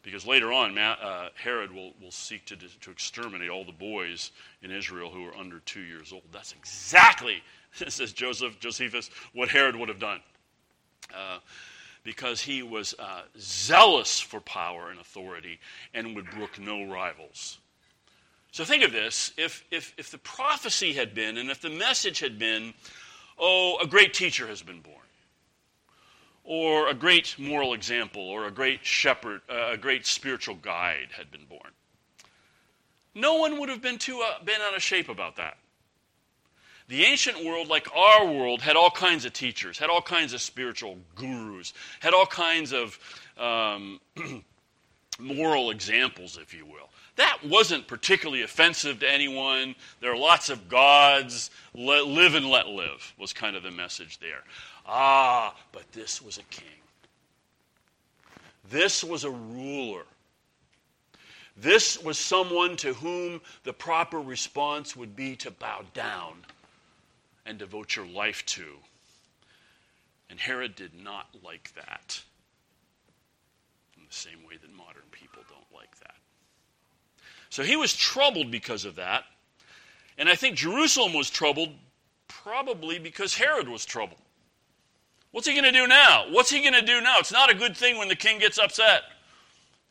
Because 0.02 0.26
later 0.26 0.50
on, 0.52 0.78
uh, 0.78 1.28
Herod 1.34 1.72
will, 1.72 1.92
will 2.00 2.10
seek 2.10 2.46
to, 2.46 2.56
to 2.56 2.90
exterminate 2.90 3.50
all 3.50 3.64
the 3.64 3.72
boys 3.72 4.30
in 4.62 4.70
Israel 4.70 5.10
who 5.10 5.26
are 5.26 5.36
under 5.36 5.60
two 5.60 5.82
years 5.82 6.12
old. 6.12 6.22
That's 6.32 6.52
exactly, 6.52 7.42
says 7.72 8.12
Joseph, 8.12 8.58
Josephus, 8.60 9.10
what 9.34 9.50
Herod 9.50 9.76
would 9.76 9.90
have 9.90 10.00
done. 10.00 10.20
Uh, 11.14 11.38
because 12.02 12.40
he 12.40 12.62
was 12.62 12.94
uh, 12.98 13.22
zealous 13.38 14.18
for 14.20 14.40
power 14.40 14.88
and 14.90 14.98
authority 14.98 15.60
and 15.92 16.16
would 16.16 16.30
brook 16.30 16.58
no 16.58 16.84
rivals. 16.84 17.58
So 18.52 18.64
think 18.64 18.82
of 18.82 18.92
this 18.92 19.32
if, 19.36 19.64
if, 19.70 19.92
if 19.98 20.10
the 20.10 20.18
prophecy 20.18 20.94
had 20.94 21.14
been, 21.14 21.36
and 21.36 21.50
if 21.50 21.60
the 21.60 21.68
message 21.68 22.20
had 22.20 22.38
been, 22.38 22.72
oh, 23.40 23.78
a 23.82 23.86
great 23.86 24.14
teacher 24.14 24.46
has 24.46 24.62
been 24.62 24.80
born 24.80 25.00
or 26.50 26.88
a 26.88 26.94
great 26.94 27.36
moral 27.38 27.74
example, 27.74 28.22
or 28.22 28.46
a 28.46 28.50
great 28.50 28.84
shepherd, 28.84 29.40
uh, 29.48 29.70
a 29.70 29.76
great 29.76 30.04
spiritual 30.04 30.56
guide 30.56 31.06
had 31.16 31.30
been 31.30 31.44
born. 31.44 31.70
No 33.14 33.36
one 33.36 33.60
would 33.60 33.68
have 33.68 33.80
been 33.80 33.98
too 33.98 34.20
uh, 34.24 34.42
been 34.42 34.60
out 34.60 34.74
of 34.74 34.82
shape 34.82 35.08
about 35.08 35.36
that. 35.36 35.58
The 36.88 37.04
ancient 37.04 37.44
world, 37.44 37.68
like 37.68 37.86
our 37.94 38.26
world, 38.26 38.62
had 38.62 38.74
all 38.74 38.90
kinds 38.90 39.24
of 39.24 39.32
teachers, 39.32 39.78
had 39.78 39.90
all 39.90 40.02
kinds 40.02 40.32
of 40.32 40.40
spiritual 40.40 40.98
gurus, 41.14 41.72
had 42.00 42.14
all 42.14 42.26
kinds 42.26 42.72
of 42.72 42.98
um, 43.38 44.00
moral 45.20 45.70
examples, 45.70 46.36
if 46.36 46.52
you 46.52 46.66
will. 46.66 46.90
That 47.20 47.44
wasn't 47.44 47.86
particularly 47.86 48.40
offensive 48.40 49.00
to 49.00 49.10
anyone. 49.10 49.74
There 50.00 50.10
are 50.10 50.16
lots 50.16 50.48
of 50.48 50.70
gods. 50.70 51.50
Let, 51.74 52.06
live 52.06 52.34
and 52.34 52.46
let 52.46 52.66
live 52.66 53.12
was 53.18 53.34
kind 53.34 53.56
of 53.56 53.62
the 53.62 53.70
message 53.70 54.18
there. 54.20 54.42
Ah, 54.86 55.54
but 55.70 55.92
this 55.92 56.22
was 56.22 56.38
a 56.38 56.42
king. 56.44 56.80
This 58.70 59.04
was 59.04 59.24
a 59.24 59.30
ruler. 59.30 60.04
This 61.58 62.02
was 62.02 62.16
someone 62.16 62.74
to 62.78 62.94
whom 62.94 63.42
the 63.64 63.74
proper 63.74 64.18
response 64.18 64.96
would 64.96 65.14
be 65.14 65.36
to 65.36 65.50
bow 65.50 65.82
down 65.92 66.46
and 67.44 67.58
devote 67.58 67.96
your 67.96 68.06
life 68.06 68.46
to. 68.46 68.64
And 70.30 70.40
Herod 70.40 70.74
did 70.74 70.94
not 70.94 71.26
like 71.44 71.70
that 71.74 72.22
in 73.98 74.04
the 74.08 74.14
same 74.14 74.38
way 74.48 74.56
that 74.56 74.74
modern 74.74 75.02
people 75.12 75.42
don't 75.50 75.78
like 75.78 76.00
that. 76.00 76.14
So 77.50 77.62
he 77.62 77.76
was 77.76 77.94
troubled 77.94 78.50
because 78.50 78.84
of 78.84 78.96
that. 78.96 79.24
And 80.16 80.28
I 80.28 80.34
think 80.34 80.56
Jerusalem 80.56 81.12
was 81.12 81.28
troubled 81.28 81.70
probably 82.28 82.98
because 82.98 83.34
Herod 83.34 83.68
was 83.68 83.84
troubled. 83.84 84.20
What's 85.32 85.46
he 85.46 85.52
going 85.52 85.64
to 85.64 85.72
do 85.72 85.86
now? 85.86 86.26
What's 86.30 86.50
he 86.50 86.60
going 86.60 86.74
to 86.74 86.82
do 86.82 87.00
now? 87.00 87.16
It's 87.18 87.32
not 87.32 87.50
a 87.50 87.54
good 87.54 87.76
thing 87.76 87.98
when 87.98 88.08
the 88.08 88.16
king 88.16 88.38
gets 88.38 88.58
upset. 88.58 89.02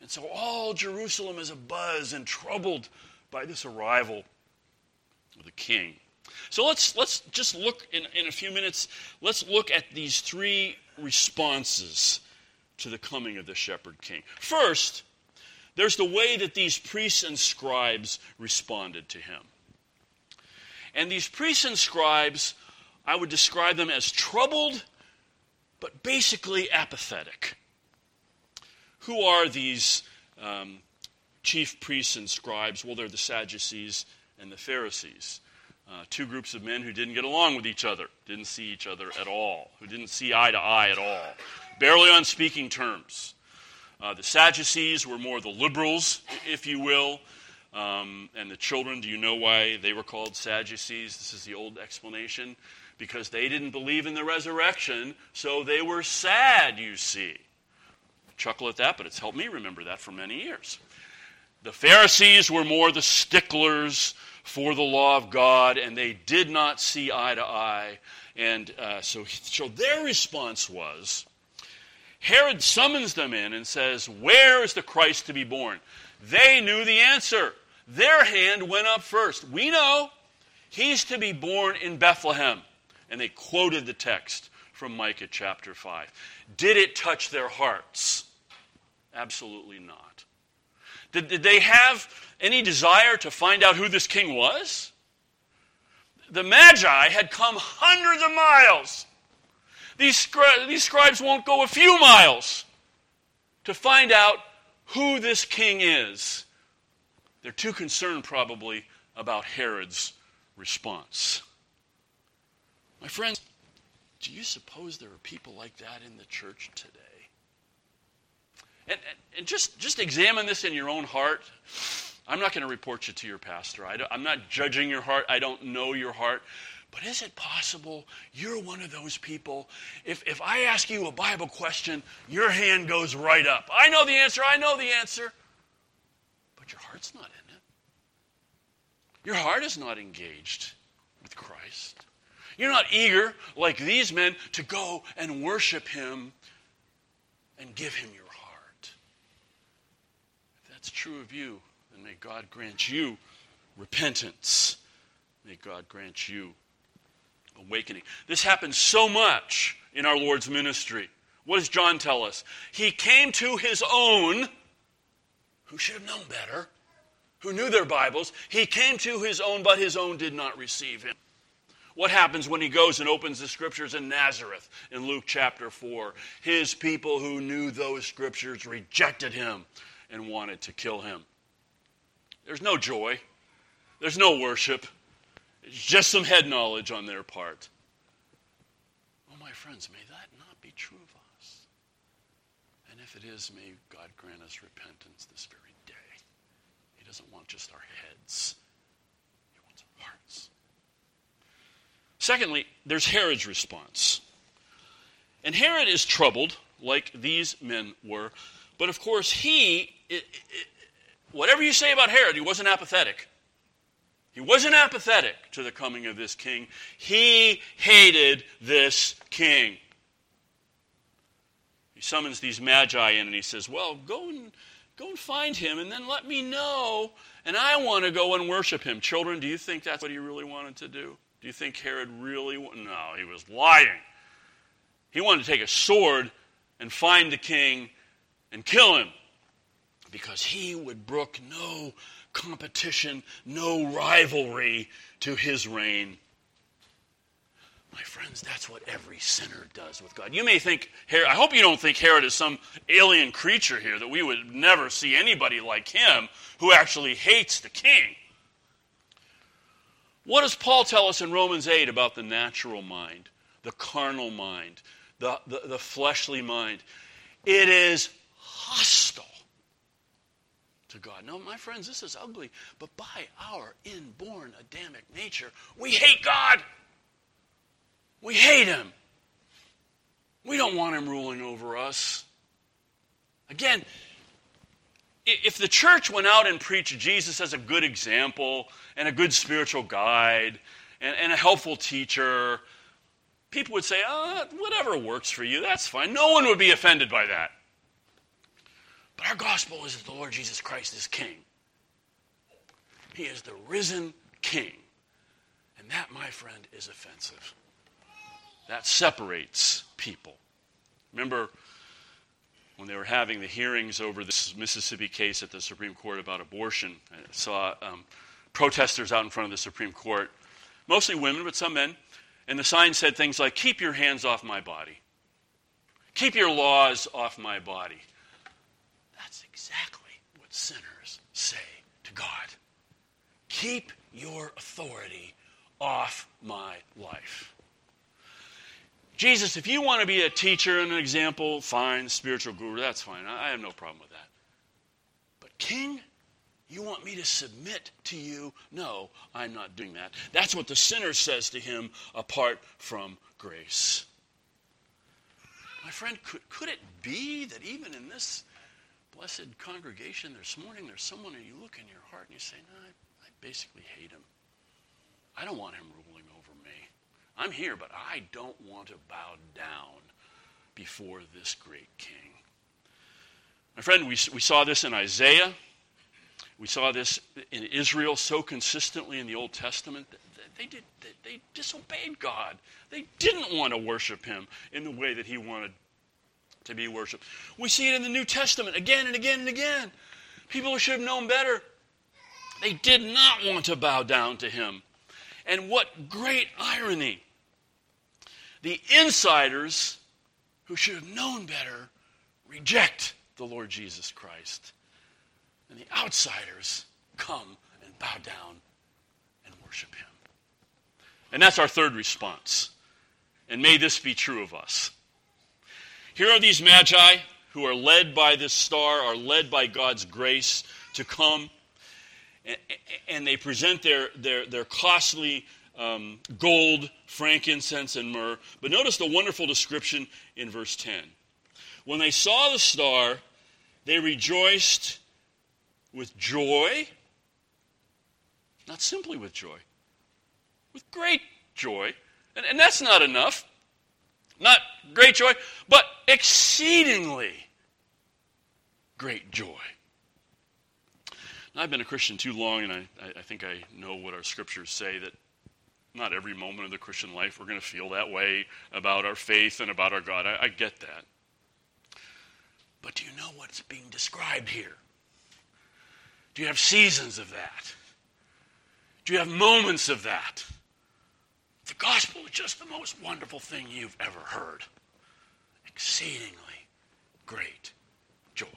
And 0.02 0.10
so 0.10 0.28
all 0.34 0.74
Jerusalem 0.74 1.38
is 1.38 1.52
abuzz 1.52 2.14
and 2.14 2.26
troubled 2.26 2.90
by 3.32 3.46
this 3.46 3.66
arrival 3.66 4.24
of 5.38 5.46
the 5.46 5.52
king. 5.52 5.96
So 6.50 6.66
let's, 6.66 6.96
let's 6.96 7.22
just 7.32 7.56
look 7.56 7.88
in, 7.92 8.04
in 8.14 8.28
a 8.28 8.32
few 8.32 8.52
minutes, 8.52 8.88
let's 9.22 9.48
look 9.48 9.72
at 9.72 9.86
these 9.94 10.22
three 10.22 10.78
responses 10.98 12.22
to 12.78 12.90
the 12.90 12.98
coming 12.98 13.38
of 13.38 13.46
the 13.46 13.56
shepherd 13.56 14.02
king. 14.02 14.24
First, 14.40 15.04
there's 15.80 15.96
the 15.96 16.04
way 16.04 16.36
that 16.36 16.54
these 16.54 16.78
priests 16.78 17.24
and 17.24 17.40
scribes 17.40 18.20
responded 18.38 19.08
to 19.10 19.18
him. 19.18 19.42
And 20.94 21.10
these 21.10 21.28
priests 21.28 21.64
and 21.64 21.78
scribes, 21.78 22.54
I 23.06 23.16
would 23.16 23.30
describe 23.30 23.78
them 23.78 23.90
as 23.90 24.12
troubled, 24.12 24.84
but 25.80 26.04
basically 26.04 26.70
apathetic. 26.70 27.56
Who 29.04 29.22
are 29.22 29.48
these 29.48 30.04
um, 30.42 30.80
chief 31.44 31.80
priests 31.80 32.18
and 32.18 32.30
scribes? 32.30 32.84
Well, 32.84 32.96
they're 32.96 33.08
the 33.08 33.18
Sadducees 33.18 34.06
and 34.38 34.52
the 34.52 34.58
Pharisees. 34.58 35.40
Uh, 35.90 36.04
two 36.10 36.26
groups 36.26 36.54
of 36.56 36.64
men 36.64 36.82
who 36.82 36.92
didn't 36.92 37.14
get 37.14 37.24
along 37.24 37.56
with 37.56 37.66
each 37.66 37.86
other, 37.86 38.08
didn't 38.26 38.46
see 38.46 38.66
each 38.66 38.86
other 38.86 39.08
at 39.20 39.28
all, 39.28 39.72
who 39.80 39.88
didn't 39.88 40.10
see 40.10 40.34
eye 40.34 40.52
to 40.52 40.58
eye 40.58 40.90
at 40.90 40.98
all, 40.98 41.34
barely 41.80 42.10
on 42.10 42.26
speaking 42.26 42.68
terms. 42.68 43.34
Uh, 44.02 44.14
the 44.14 44.24
Sadducees 44.24 45.06
were 45.06 45.18
more 45.18 45.42
the 45.42 45.50
liberals, 45.50 46.22
if 46.50 46.66
you 46.66 46.80
will. 46.80 47.20
Um, 47.74 48.30
and 48.36 48.50
the 48.50 48.56
children, 48.56 49.02
do 49.02 49.10
you 49.10 49.18
know 49.18 49.36
why 49.36 49.78
they 49.78 49.92
were 49.92 50.04
called 50.04 50.36
Sadducees? 50.36 51.18
This 51.18 51.34
is 51.34 51.44
the 51.44 51.54
old 51.54 51.78
explanation. 51.78 52.56
Because 52.98 53.30
they 53.30 53.50
didn't 53.50 53.72
believe 53.72 54.06
in 54.06 54.14
the 54.14 54.24
resurrection, 54.24 55.16
so 55.34 55.64
they 55.64 55.82
were 55.82 56.02
sad, 56.02 56.80
you 56.80 56.96
see. 56.96 57.38
Chuckle 58.38 58.70
at 58.70 58.78
that, 58.78 58.96
but 58.96 59.06
it's 59.06 59.20
helped 59.20 59.38
me 59.38 59.48
remember 59.48 59.84
that 59.84 60.00
for 60.00 60.12
many 60.12 60.44
years. 60.44 60.80
The 61.64 61.72
Pharisees 61.74 62.50
were 62.50 62.64
more 62.64 62.92
the 62.92 63.02
sticklers 63.02 64.14
for 64.44 64.76
the 64.76 64.82
law 64.82 65.18
of 65.18 65.30
God, 65.30 65.78
and 65.78 65.96
they 65.96 66.18
did 66.26 66.50
not 66.50 66.80
see 66.80 67.12
eye 67.12 67.36
to 67.36 67.44
eye. 67.44 68.00
And 68.38 68.74
uh, 68.80 69.02
so, 69.02 69.26
so 69.26 69.68
their 69.68 70.06
response 70.06 70.70
was 70.70 71.26
Herod 72.20 72.62
summons 72.62 73.14
them 73.14 73.34
in 73.34 73.54
and 73.54 73.66
says, 73.66 74.10
Where 74.10 74.64
is 74.64 74.74
the 74.74 74.82
Christ 74.82 75.26
to 75.28 75.34
be 75.34 75.44
born? 75.44 75.80
They 76.22 76.62
knew 76.62 76.84
the 76.84 77.00
answer. 77.00 77.54
Their 77.88 78.24
hand 78.24 78.70
went 78.70 78.88
up 78.88 79.02
first. 79.02 79.48
We 79.50 79.72
know 79.72 80.10
he's 80.70 81.06
to 81.06 81.18
be 81.18 81.32
born 81.32 81.76
in 81.78 81.98
Bethlehem. 81.98 82.62
And 83.10 83.20
they 83.20 83.30
quoted 83.30 83.86
the 83.86 83.94
text 83.94 84.50
from 84.74 84.96
Micah 84.96 85.28
chapter 85.30 85.74
5. 85.74 86.12
Did 86.58 86.78
it 86.78 86.96
touch 86.96 87.30
their 87.30 87.48
hearts? 87.48 88.26
Absolutely 89.14 89.80
not. 89.80 90.24
Did, 91.12 91.28
did 91.28 91.44
they 91.44 91.60
have 91.60 92.08
any 92.40 92.62
desire 92.62 93.18
to 93.18 93.32
find 93.32 93.64
out 93.64 93.76
who 93.76 93.90
this 93.90 94.08
king 94.08 94.36
was? 94.36 94.92
The 96.30 96.44
Magi 96.44 97.10
had 97.10 97.32
come 97.32 97.56
hundreds 97.58 98.22
of 98.24 98.36
miles. 98.36 99.06
These, 100.00 100.28
scri- 100.28 100.68
these 100.70 100.86
scribes 100.86 101.22
won't 101.22 101.46
go 101.46 101.62
a 101.62 101.68
few 101.68 102.00
miles 102.00 102.64
to 103.66 103.74
find 103.74 104.14
out 104.14 104.38
who 104.86 105.20
this 105.20 105.44
king 105.44 105.82
is. 105.82 106.46
They're 107.44 107.52
too 107.52 107.74
concerned, 107.74 108.24
probably, 108.24 108.86
about 109.18 109.44
Herod's 109.44 110.14
response. 110.56 111.42
My 113.02 113.10
friends, 113.10 113.42
do 114.22 114.32
you 114.32 114.44
suppose 114.44 114.98
there 114.98 115.10
are 115.10 115.20
people 115.24 115.54
like 115.54 115.76
that 115.78 116.00
in 116.06 116.18
the 116.18 116.26
church 116.26 116.72
today? 116.76 117.00
And, 118.88 119.00
and, 119.38 119.46
just, 119.46 119.78
just 119.80 120.00
examine 120.00 120.46
this 120.46 120.64
in 120.64 120.74
your 120.74 120.90
own 120.90 121.04
heart. 121.04 121.42
I'm 122.26 122.40
not 122.40 122.54
going 122.54 122.62
to 122.62 122.70
report 122.70 123.10
you 123.10 123.14
to 123.16 123.28
your 123.28 123.38
pastor. 123.38 123.86
I 123.86 123.98
am 124.12 124.24
not 124.24 124.50
judging 124.50 124.90
your 124.90 125.02
heart. 125.02 125.26
I 125.28 125.40
don't 125.40 125.66
know 125.66 125.92
your 125.92 126.14
heart. 126.14 126.42
But 126.92 127.04
is 127.04 127.22
it 127.22 127.36
possible 127.36 128.06
you're 128.34 128.62
one 128.62 128.82
of 128.82 128.92
those 128.92 129.18
people? 129.18 129.70
If, 130.06 130.24
if 130.28 130.42
I 130.42 130.62
ask 130.62 130.90
you 130.90 131.08
a 131.08 131.12
Bible 131.12 131.48
question, 131.48 132.02
your 132.28 132.50
hand 132.50 132.88
goes 132.88 133.16
right 133.16 133.46
up. 133.46 133.70
I 133.72 133.90
know 133.90 134.06
the 134.06 134.14
answer. 134.14 134.42
I 134.46 134.58
know 134.58 134.78
the 134.78 134.92
answer. 134.92 135.32
But 136.56 136.72
your 136.72 136.82
heart's 136.82 137.14
not 137.14 137.26
in 137.26 137.56
it. 137.56 137.62
Your 139.26 139.36
heart 139.36 139.64
is 139.64 139.78
not 139.78 139.98
engaged 139.98 140.74
with 141.22 141.36
Christ. 141.36 142.06
You're 142.58 142.72
not 142.72 142.86
eager, 142.92 143.34
like 143.56 143.78
these 143.78 144.12
men, 144.12 144.36
to 144.54 144.64
go 144.64 145.04
and 145.16 145.44
worship 145.44 145.88
Him 145.88 146.34
and 147.58 147.74
give 147.76 147.94
Him 147.94 148.10
your 148.14 148.26
heart. 148.26 148.92
If 150.64 150.72
that's 150.72 150.90
true 150.90 151.22
of 151.22 151.32
you, 151.32 151.62
and 151.94 152.04
may 152.04 152.16
God 152.20 152.46
grant 152.50 152.90
you 152.90 153.18
repentance. 153.78 154.78
May 155.46 155.58
God 155.64 155.88
grant 155.88 156.28
you 156.28 156.54
awakening. 157.68 158.04
This 158.28 158.44
happens 158.44 158.78
so 158.78 159.10
much 159.10 159.78
in 159.94 160.06
our 160.06 160.18
Lord's 160.18 160.50
ministry. 160.50 161.10
What 161.46 161.58
does 161.60 161.70
John 161.70 161.98
tell 161.98 162.24
us? 162.24 162.44
He 162.72 162.92
came 162.92 163.32
to 163.34 163.58
his 163.58 163.84
own, 163.92 164.48
who 165.66 165.78
should 165.78 165.96
have 165.96 166.06
known 166.06 166.26
better, 166.30 166.68
who 167.40 167.54
knew 167.54 167.70
their 167.70 167.86
Bibles. 167.86 168.34
He 168.50 168.66
came 168.66 168.98
to 169.00 169.22
his 169.22 169.42
own, 169.42 169.64
but 169.64 169.80
his 169.80 169.98
own 169.98 170.18
did 170.18 170.34
not 170.34 170.58
receive 170.58 171.04
him. 171.04 171.16
What 171.96 172.12
happens 172.12 172.48
when 172.48 172.62
he 172.62 172.70
goes 172.70 173.00
and 173.00 173.10
opens 173.10 173.40
the 173.40 173.48
scriptures 173.48 173.94
in 173.94 174.08
Nazareth 174.08 174.70
in 174.92 175.06
Luke 175.06 175.26
chapter 175.26 175.70
4? 175.70 176.14
His 176.42 176.74
people 176.74 177.20
who 177.20 177.42
knew 177.42 177.72
those 177.72 178.06
scriptures 178.06 178.66
rejected 178.66 179.34
him 179.34 179.66
and 180.10 180.30
wanted 180.30 180.62
to 180.62 180.72
kill 180.72 181.02
him. 181.02 181.26
There's 182.46 182.62
no 182.62 182.78
joy. 182.78 183.20
There's 184.00 184.18
no 184.18 184.40
worship. 184.40 184.86
Just 185.72 186.12
some 186.12 186.24
head 186.24 186.48
knowledge 186.48 186.92
on 186.92 187.06
their 187.06 187.24
part. 187.24 187.70
Oh, 189.32 189.36
my 189.40 189.52
friends, 189.52 189.90
may 189.92 190.00
that 190.10 190.28
not 190.38 190.60
be 190.62 190.74
true 190.76 190.98
of 190.98 191.16
us. 191.38 191.62
And 192.92 193.00
if 193.00 193.16
it 193.16 193.24
is, 193.24 193.52
may 193.56 193.74
God 193.90 194.10
grant 194.18 194.42
us 194.42 194.62
repentance 194.62 195.28
this 195.32 195.46
very 195.46 195.74
day. 195.86 195.94
He 196.96 197.06
doesn't 197.06 197.32
want 197.32 197.48
just 197.48 197.72
our 197.74 197.84
heads, 198.04 198.56
He 199.54 199.60
wants 199.66 199.84
our 199.84 200.06
hearts. 200.06 200.50
Secondly, 202.20 202.66
there's 202.86 203.06
Herod's 203.06 203.48
response. 203.48 204.22
And 205.44 205.56
Herod 205.56 205.88
is 205.88 206.06
troubled, 206.06 206.58
like 206.82 207.12
these 207.14 207.56
men 207.62 207.94
were. 208.04 208.32
But 208.78 208.90
of 208.90 209.00
course, 209.00 209.32
he 209.32 209.94
it, 210.10 210.24
it, 210.50 210.68
whatever 211.32 211.62
you 211.62 211.74
say 211.74 211.92
about 211.92 212.10
Herod, 212.10 212.36
he 212.36 212.42
wasn't 212.42 212.68
apathetic. 212.68 213.28
He 214.40 214.46
wasn't 214.46 214.74
apathetic 214.74 215.36
to 215.52 215.64
the 215.64 215.72
coming 215.72 216.06
of 216.06 216.16
this 216.16 216.34
king. 216.34 216.68
He 216.98 217.60
hated 217.76 218.46
this 218.62 219.16
king. 219.30 219.76
He 221.94 222.00
summons 222.00 222.40
these 222.40 222.62
magi 222.62 223.10
in 223.10 223.28
and 223.28 223.36
he 223.36 223.42
says, 223.42 223.68
Well, 223.68 223.96
go 223.96 224.30
and 224.30 224.54
go 224.96 225.10
and 225.10 225.20
find 225.20 225.58
him 225.58 225.78
and 225.78 225.92
then 225.92 226.08
let 226.08 226.26
me 226.26 226.42
know. 226.42 227.12
And 227.44 227.58
I 227.58 227.84
want 227.84 228.06
to 228.06 228.12
go 228.12 228.34
and 228.36 228.48
worship 228.48 228.82
him. 228.82 229.02
Children, 229.02 229.42
do 229.42 229.48
you 229.48 229.58
think 229.58 229.84
that's 229.84 230.02
what 230.02 230.10
he 230.10 230.20
really 230.20 230.46
wanted 230.46 230.78
to 230.78 230.88
do? 230.88 231.18
Do 231.42 231.48
you 231.48 231.52
think 231.52 231.76
Herod 231.76 232.10
really? 232.22 232.56
No, 232.58 233.16
he 233.18 233.26
was 233.26 233.44
lying. 233.50 233.90
He 235.12 235.20
wanted 235.20 235.44
to 235.44 235.52
take 235.52 235.62
a 235.62 235.68
sword 235.68 236.32
and 236.80 236.94
find 236.94 237.30
the 237.30 237.38
king 237.38 237.90
and 238.54 238.64
kill 238.64 238.96
him 238.96 239.10
because 240.12 240.42
he 240.42 240.76
would 240.76 241.06
brook 241.06 241.42
no 241.50 241.94
competition, 242.40 243.22
no 243.46 243.92
rivalry 243.94 244.90
to 245.20 245.36
his 245.36 245.68
reign. 245.68 246.18
My 247.92 248.02
friends, 248.02 248.42
that's 248.42 248.70
what 248.70 248.82
every 248.88 249.20
sinner 249.20 249.68
does 249.74 250.02
with 250.02 250.16
God. 250.16 250.34
You 250.34 250.46
may 250.46 250.58
think, 250.58 250.92
Herod, 251.08 251.28
I 251.28 251.34
hope 251.34 251.54
you 251.54 251.62
don't 251.62 251.80
think 251.80 251.98
Herod 251.98 252.24
is 252.24 252.34
some 252.34 252.58
alien 252.88 253.32
creature 253.32 253.80
here, 253.80 254.00
that 254.00 254.10
we 254.10 254.24
would 254.24 254.54
never 254.54 254.90
see 254.90 255.16
anybody 255.16 255.60
like 255.60 255.90
him 255.90 256.30
who 256.60 256.72
actually 256.72 257.16
hates 257.16 257.60
the 257.60 257.70
king. 257.70 258.16
What 260.26 260.42
does 260.42 260.56
Paul 260.56 260.84
tell 260.84 261.08
us 261.08 261.22
in 261.22 261.32
Romans 261.32 261.68
8 261.68 261.90
about 261.90 262.16
the 262.16 262.24
natural 262.24 262.82
mind, 262.82 263.30
the 263.64 263.72
carnal 263.74 264.30
mind, 264.30 264.82
the, 265.18 265.40
the, 265.48 265.62
the 265.66 265.80
fleshly 265.80 266.42
mind? 266.42 266.84
It 267.46 267.68
is 267.68 268.10
hostile 268.38 269.26
to 270.90 271.00
God. 271.00 271.24
No, 271.26 271.40
my 271.40 271.58
friends, 271.58 271.88
this 271.88 272.04
is 272.04 272.18
ugly, 272.22 272.52
but 272.78 272.96
by 272.98 273.28
our 273.52 273.74
inborn 273.86 274.54
Adamic 274.60 275.04
nature, 275.16 275.52
we 275.78 275.92
hate 275.92 276.24
God. 276.24 276.62
We 278.22 278.34
hate 278.34 278.68
him. 278.68 278.92
We 280.46 280.58
don't 280.58 280.76
want 280.76 280.96
him 280.96 281.08
ruling 281.08 281.42
over 281.42 281.78
us. 281.78 282.26
Again, 283.50 283.84
if 285.26 285.58
the 285.58 285.68
church 285.68 286.10
went 286.10 286.28
out 286.28 286.48
and 286.48 286.60
preached 286.60 286.98
Jesus 286.98 287.42
as 287.42 287.54
a 287.54 287.58
good 287.58 287.84
example 287.84 288.68
and 288.98 289.08
a 289.08 289.12
good 289.12 289.34
spiritual 289.34 289.84
guide 289.84 290.60
and, 291.02 291.16
and 291.22 291.32
a 291.32 291.36
helpful 291.36 291.76
teacher, 291.76 292.60
people 293.52 293.74
would 293.74 293.84
say, 293.84 294.02
oh, 294.08 294.46
whatever 294.58 294.98
works 294.98 295.30
for 295.30 295.44
you, 295.44 295.62
that's 295.62 295.88
fine. 295.88 296.14
No 296.14 296.32
one 296.32 296.46
would 296.46 296.60
be 296.60 296.72
offended 296.72 297.10
by 297.10 297.26
that. 297.28 297.52
But 299.20 299.28
our 299.28 299.36
gospel 299.36 299.84
is 299.84 299.98
that 299.98 300.06
the 300.06 300.14
Lord 300.14 300.32
Jesus 300.32 300.62
Christ 300.62 300.96
is 300.96 301.06
King. 301.06 301.36
He 303.14 303.24
is 303.24 303.42
the 303.42 303.52
risen 303.68 304.14
King. 304.42 304.72
And 305.78 305.90
that, 305.92 306.10
my 306.10 306.28
friend, 306.28 306.66
is 306.72 306.88
offensive. 306.88 307.54
That 308.70 308.88
separates 308.88 309.84
people. 309.98 310.36
Remember 311.12 311.50
when 312.78 312.88
they 312.88 312.96
were 312.96 313.04
having 313.04 313.42
the 313.42 313.48
hearings 313.48 314.00
over 314.00 314.24
this 314.24 314.56
Mississippi 314.56 315.10
case 315.10 315.44
at 315.44 315.52
the 315.52 315.60
Supreme 315.60 315.96
Court 315.96 316.18
about 316.20 316.40
abortion? 316.40 316.96
I 317.12 317.18
saw 317.32 317.74
um, 317.82 318.06
protesters 318.54 319.12
out 319.12 319.26
in 319.26 319.30
front 319.30 319.46
of 319.46 319.52
the 319.52 319.58
Supreme 319.58 319.92
Court, 319.92 320.32
mostly 320.88 321.16
women, 321.16 321.44
but 321.44 321.58
some 321.58 321.74
men. 321.74 321.98
And 322.48 322.58
the 322.58 322.64
sign 322.64 322.94
said 322.94 323.18
things 323.18 323.38
like, 323.38 323.54
Keep 323.54 323.82
your 323.82 323.94
hands 323.94 324.24
off 324.24 324.46
my 324.46 324.62
body. 324.62 324.98
Keep 326.16 326.36
your 326.36 326.52
laws 326.52 327.06
off 327.14 327.38
my 327.38 327.60
body. 327.60 328.00
Sinners 330.60 331.22
say 331.32 331.56
to 332.04 332.14
God. 332.14 332.28
Keep 333.48 333.94
your 334.14 334.52
authority 334.58 335.34
off 335.80 336.28
my 336.44 336.76
life. 336.98 337.56
Jesus, 339.16 339.56
if 339.56 339.68
you 339.68 339.82
want 339.82 340.02
to 340.02 340.08
be 340.08 340.24
a 340.24 340.30
teacher 340.30 340.82
and 340.82 340.92
an 340.92 340.98
example, 340.98 341.62
fine, 341.62 342.10
spiritual 342.10 342.54
guru, 342.54 342.78
that's 342.78 343.02
fine. 343.02 343.26
I 343.26 343.52
have 343.52 343.62
no 343.62 343.72
problem 343.72 344.02
with 344.02 344.10
that. 344.10 344.28
But 345.40 345.58
king, 345.60 346.02
you 346.68 346.84
want 346.84 347.06
me 347.06 347.16
to 347.16 347.26
submit 347.26 347.92
to 348.06 348.18
you? 348.18 348.52
No, 348.70 349.10
I'm 349.34 349.54
not 349.54 349.78
doing 349.78 349.94
that. 349.94 350.12
That's 350.34 350.54
what 350.54 350.68
the 350.68 350.76
sinner 350.76 351.14
says 351.14 351.50
to 351.52 351.60
him 351.60 351.90
apart 352.14 352.60
from 352.78 353.18
grace. 353.38 354.06
My 355.86 355.92
friend, 355.92 356.22
could, 356.24 356.48
could 356.50 356.68
it 356.68 356.80
be 357.02 357.46
that 357.46 357.64
even 357.64 357.94
in 357.94 358.10
this 358.10 358.44
blessed 359.20 359.58
congregation 359.58 360.34
this 360.40 360.58
morning, 360.58 360.88
there's 360.88 361.02
someone 361.02 361.36
and 361.36 361.44
you 361.44 361.54
look 361.62 361.78
in 361.78 361.86
your 361.90 362.00
heart 362.10 362.28
and 362.28 362.34
you 362.36 362.40
say, 362.40 362.56
no, 362.72 362.80
I, 362.82 362.88
I 362.88 363.30
basically 363.42 363.84
hate 363.98 364.12
him. 364.12 364.22
I 365.38 365.44
don't 365.44 365.58
want 365.58 365.76
him 365.76 365.84
ruling 366.08 366.24
over 366.32 366.52
me. 366.64 366.72
I'm 367.38 367.52
here, 367.52 367.76
but 367.76 367.92
I 367.94 368.24
don't 368.32 368.56
want 368.66 368.88
to 368.88 368.94
bow 369.10 369.34
down 369.54 370.00
before 370.74 371.20
this 371.38 371.54
great 371.54 371.90
king. 371.98 372.32
My 373.76 373.82
friend, 373.82 374.04
we, 374.04 374.16
we 374.34 374.40
saw 374.40 374.64
this 374.64 374.86
in 374.86 374.94
Isaiah. 374.94 375.52
We 376.58 376.68
saw 376.68 376.94
this 376.94 377.20
in 377.52 377.64
Israel 377.64 378.16
so 378.16 378.42
consistently 378.42 379.20
in 379.20 379.28
the 379.28 379.36
Old 379.36 379.52
Testament. 379.52 380.08
They, 380.58 380.66
did, 380.66 380.84
they 381.26 381.42
disobeyed 381.54 382.20
God. 382.20 382.58
They 382.90 383.06
didn't 383.20 383.54
want 383.54 383.74
to 383.74 383.78
worship 383.78 384.24
him 384.24 384.48
in 384.72 384.86
the 384.86 384.92
way 384.92 385.14
that 385.14 385.26
he 385.26 385.38
wanted 385.38 385.74
to 386.66 386.76
be 386.76 386.88
worshiped. 386.88 387.24
We 387.58 387.70
see 387.70 387.90
it 387.90 387.96
in 387.96 388.04
the 388.04 388.10
New 388.10 388.26
Testament 388.26 388.76
again 388.76 389.08
and 389.08 389.16
again 389.16 389.40
and 389.40 389.50
again. 389.50 389.92
People 390.50 390.72
who 390.72 390.80
should 390.80 391.00
have 391.00 391.02
known 391.02 391.28
better, 391.28 391.62
they 392.62 392.74
did 392.74 393.02
not 393.02 393.46
want 393.46 393.66
to 393.66 393.76
bow 393.76 394.04
down 394.04 394.38
to 394.38 394.50
him. 394.50 394.82
And 395.46 395.70
what 395.70 396.10
great 396.10 396.48
irony 396.60 397.24
the 398.62 398.80
insiders 399.02 399.98
who 400.66 400.76
should 400.76 400.96
have 400.96 401.08
known 401.08 401.46
better 401.46 401.90
reject 402.48 403.14
the 403.38 403.46
Lord 403.46 403.70
Jesus 403.70 404.12
Christ. 404.12 404.74
And 405.70 405.80
the 405.80 405.86
outsiders 405.98 406.86
come 407.18 407.58
and 407.84 407.98
bow 408.00 408.16
down 408.24 408.56
and 409.46 409.54
worship 409.66 409.94
him. 409.96 410.06
And 411.32 411.42
that's 411.42 411.60
our 411.60 411.68
third 411.68 411.94
response. 411.94 412.72
And 413.48 413.62
may 413.62 413.78
this 413.78 414.00
be 414.00 414.14
true 414.14 414.44
of 414.44 414.54
us. 414.54 414.92
Here 416.14 416.30
are 416.30 416.40
these 416.40 416.62
magi 416.62 417.18
who 417.52 417.66
are 417.66 417.76
led 417.76 418.14
by 418.14 418.36
this 418.36 418.54
star, 418.54 419.02
are 419.02 419.16
led 419.16 419.50
by 419.50 419.68
God's 419.68 420.06
grace 420.06 420.64
to 420.94 421.04
come, 421.04 421.50
and, 423.08 423.28
they 423.28 423.38
present 423.38 423.82
their, 423.82 424.10
their, 424.16 424.46
their 424.46 424.66
costly 424.66 425.46
um, 425.78 426.20
gold, 426.40 426.90
frankincense, 427.06 427.96
and 427.96 428.12
myrrh. 428.12 428.38
But 428.62 428.72
notice 428.72 428.98
the 428.98 429.12
wonderful 429.12 429.46
description 429.46 430.08
in 430.36 430.50
verse 430.50 430.76
10. 430.76 431.04
When 431.86 432.00
they 432.00 432.12
saw 432.12 432.52
the 432.52 432.60
star, 432.60 433.18
they 433.86 434.00
rejoiced 434.00 435.00
with 435.94 436.16
joy, 436.18 436.88
not 438.68 438.82
simply 438.82 439.18
with 439.18 439.34
joy, 439.34 439.58
with 440.74 440.90
great 440.92 441.22
joy. 441.56 441.94
And, 442.36 442.46
and 442.46 442.60
that's 442.60 442.82
not 442.82 443.02
enough. 443.02 443.44
Not 444.40 444.60
great 444.94 445.16
joy, 445.16 445.34
but 445.68 445.84
exceedingly 446.08 447.34
great 448.98 449.32
joy. 449.32 449.58
Now, 451.56 451.62
I've 451.62 451.70
been 451.70 451.82
a 451.82 451.86
Christian 451.86 452.18
too 452.18 452.34
long, 452.34 452.64
and 452.64 452.72
I, 452.72 452.88
I 453.18 453.22
think 453.22 453.44
I 453.44 453.64
know 453.76 453.96
what 453.96 454.14
our 454.14 454.24
scriptures 454.24 454.70
say 454.70 455.00
that 455.00 455.14
not 455.94 456.14
every 456.14 456.34
moment 456.34 456.66
of 456.66 456.72
the 456.72 456.78
Christian 456.78 457.14
life 457.14 457.40
we're 457.40 457.48
going 457.48 457.60
to 457.60 457.66
feel 457.66 457.90
that 457.90 458.10
way 458.10 458.46
about 458.72 459.06
our 459.06 459.16
faith 459.16 459.60
and 459.60 459.72
about 459.72 459.92
our 459.92 460.02
God. 460.02 460.26
I, 460.26 460.38
I 460.44 460.48
get 460.48 460.80
that. 460.82 461.06
But 462.82 462.96
do 462.96 463.06
you 463.06 463.12
know 463.18 463.30
what's 463.36 463.62
being 463.62 463.88
described 463.92 464.50
here? 464.50 464.76
Do 466.34 466.42
you 466.44 466.48
have 466.48 466.60
seasons 466.60 467.20
of 467.20 467.32
that? 467.32 467.74
Do 469.04 469.14
you 469.14 469.20
have 469.20 469.28
moments 469.28 469.90
of 469.90 470.04
that? 470.04 470.46
The 471.70 471.76
gospel 471.76 472.22
is 472.26 472.32
just 472.32 472.58
the 472.58 472.66
most 472.66 473.00
wonderful 473.00 473.40
thing 473.40 473.68
you've 473.70 473.96
ever 474.00 474.20
heard. 474.20 474.64
Exceedingly 475.68 476.66
great 477.28 477.74
joy. 478.34 478.48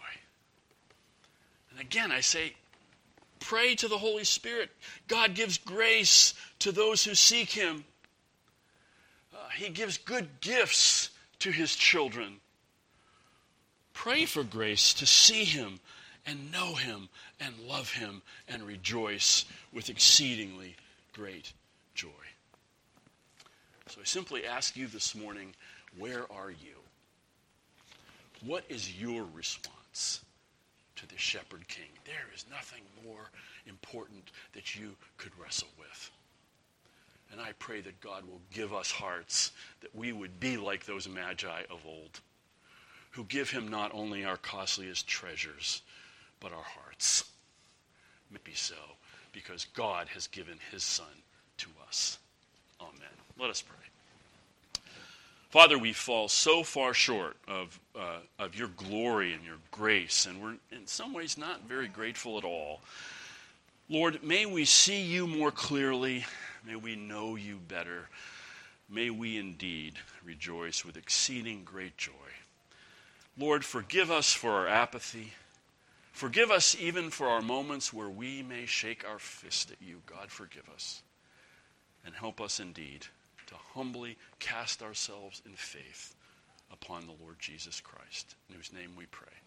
And 1.71 1.79
again, 1.79 2.11
I 2.11 2.21
say, 2.21 2.55
Pray 3.39 3.75
to 3.75 3.89
the 3.89 3.99
Holy 3.99 4.25
Spirit. 4.25 4.71
God 5.09 5.35
gives 5.35 5.59
grace 5.59 6.33
to 6.61 6.73
those 6.73 7.05
who 7.05 7.15
seek 7.15 7.51
Him. 7.51 7.85
Uh, 9.35 9.49
he 9.57 9.69
gives 9.69 9.99
good 9.99 10.41
gifts 10.41 11.11
to 11.41 11.51
His 11.51 11.77
children. 11.77 12.37
Pray 13.93 14.25
for 14.25 14.43
grace 14.43 14.95
to 14.95 15.05
see 15.05 15.45
Him 15.45 15.81
and 16.25 16.51
know 16.51 16.77
Him 16.77 17.11
and 17.39 17.53
love 17.69 17.93
Him 17.93 18.23
and 18.49 18.63
rejoice 18.63 19.45
with 19.71 19.91
exceedingly 19.91 20.77
great. 21.13 21.53
So 23.93 24.01
I 24.01 24.05
simply 24.05 24.47
ask 24.47 24.77
you 24.77 24.87
this 24.87 25.15
morning 25.15 25.55
where 25.99 26.31
are 26.33 26.51
you? 26.51 26.77
What 28.45 28.65
is 28.69 29.01
your 29.01 29.27
response? 29.35 30.23
to 31.03 31.09
the 31.09 31.19
shepherd 31.19 31.67
king. 31.69 31.89
There 32.05 32.29
is 32.35 32.45
nothing 32.51 32.83
more 33.05 33.31
important 33.67 34.31
that 34.53 34.77
you 34.77 34.95
could 35.19 35.33
wrestle 35.39 35.69
with. 35.79 36.11
And 37.33 37.41
I 37.41 37.53
pray 37.59 37.81
that 37.81 38.01
God 38.01 38.25
will 38.25 38.41
give 38.53 38.73
us 38.73 38.91
hearts 38.91 39.51
that 39.81 39.95
we 39.95 40.13
would 40.13 40.39
be 40.39 40.57
like 40.57 40.85
those 40.85 41.09
magi 41.09 41.63
of 41.71 41.81
old, 41.87 42.21
who 43.11 43.25
give 43.25 43.51
him 43.51 43.69
not 43.69 43.91
only 43.95 44.25
our 44.25 44.37
costliest 44.37 45.09
treasures, 45.09 45.83
but 46.41 46.53
our 46.53 46.63
hearts. 46.63 47.25
May 48.31 48.39
be 48.45 48.55
so, 48.55 48.75
because 49.33 49.67
God 49.75 50.09
has 50.09 50.27
given 50.29 50.59
his 50.71 50.85
Son 50.85 51.07
to 51.59 51.69
us. 51.89 52.19
Amen. 52.81 53.17
Let 53.39 53.51
us 53.51 53.63
pray. 53.63 53.82
Father, 55.53 55.77
we 55.77 55.93
fall 55.93 56.29
so 56.29 56.63
far 56.63 56.95
short 56.95 57.37
of, 57.47 57.79
uh, 57.95 58.21
of 58.39 58.55
your 58.55 58.69
glory 58.69 59.35
and 59.35 59.45
your 59.45 59.59
grace, 59.71 60.25
and 60.25 60.43
we're 60.43 60.57
in 60.71 60.87
some 60.87 61.13
ways 61.13 61.37
not 61.37 61.69
very 61.69 61.89
grateful 61.89 62.39
at 62.39 62.45
all. 62.45 62.81
Lord, 63.87 64.23
may 64.25 64.47
we 64.47 64.65
see 64.65 65.03
you 65.03 65.27
more 65.27 65.51
clearly. 65.51 66.25
May 66.67 66.77
we 66.77 66.97
know 66.97 67.37
you 67.37 67.59
better. 67.69 68.09
may 68.89 69.11
we 69.11 69.37
indeed 69.37 69.99
rejoice 70.25 70.87
with 70.87 70.97
exceeding 70.97 71.65
great 71.65 71.99
joy. 71.99 72.13
Lord, 73.37 73.63
forgive 73.63 74.11
us 74.11 74.33
for 74.33 74.53
our 74.53 74.67
apathy. 74.69 75.35
Forgive 76.13 76.51
us 76.51 76.75
even 76.81 77.11
for 77.11 77.29
our 77.29 77.43
moments 77.43 77.93
where 77.93 78.09
we 78.09 78.43
may 78.43 78.65
shake 78.65 79.07
our 79.07 79.19
fist 79.19 79.71
at 79.71 79.87
you. 79.87 80.01
God, 80.07 80.31
forgive 80.31 80.69
us. 80.75 81.03
And 82.07 82.15
help 82.15 82.41
us 82.41 82.59
indeed 82.59 83.07
to 83.53 83.59
humbly 83.75 84.17
cast 84.39 84.83
ourselves 84.83 85.43
in 85.45 85.53
faith 85.53 86.15
upon 86.73 87.07
the 87.07 87.15
Lord 87.23 87.37
Jesus 87.39 87.81
Christ, 87.81 88.35
in 88.49 88.57
whose 88.57 88.73
name 88.73 88.93
we 88.97 89.07
pray. 89.07 89.33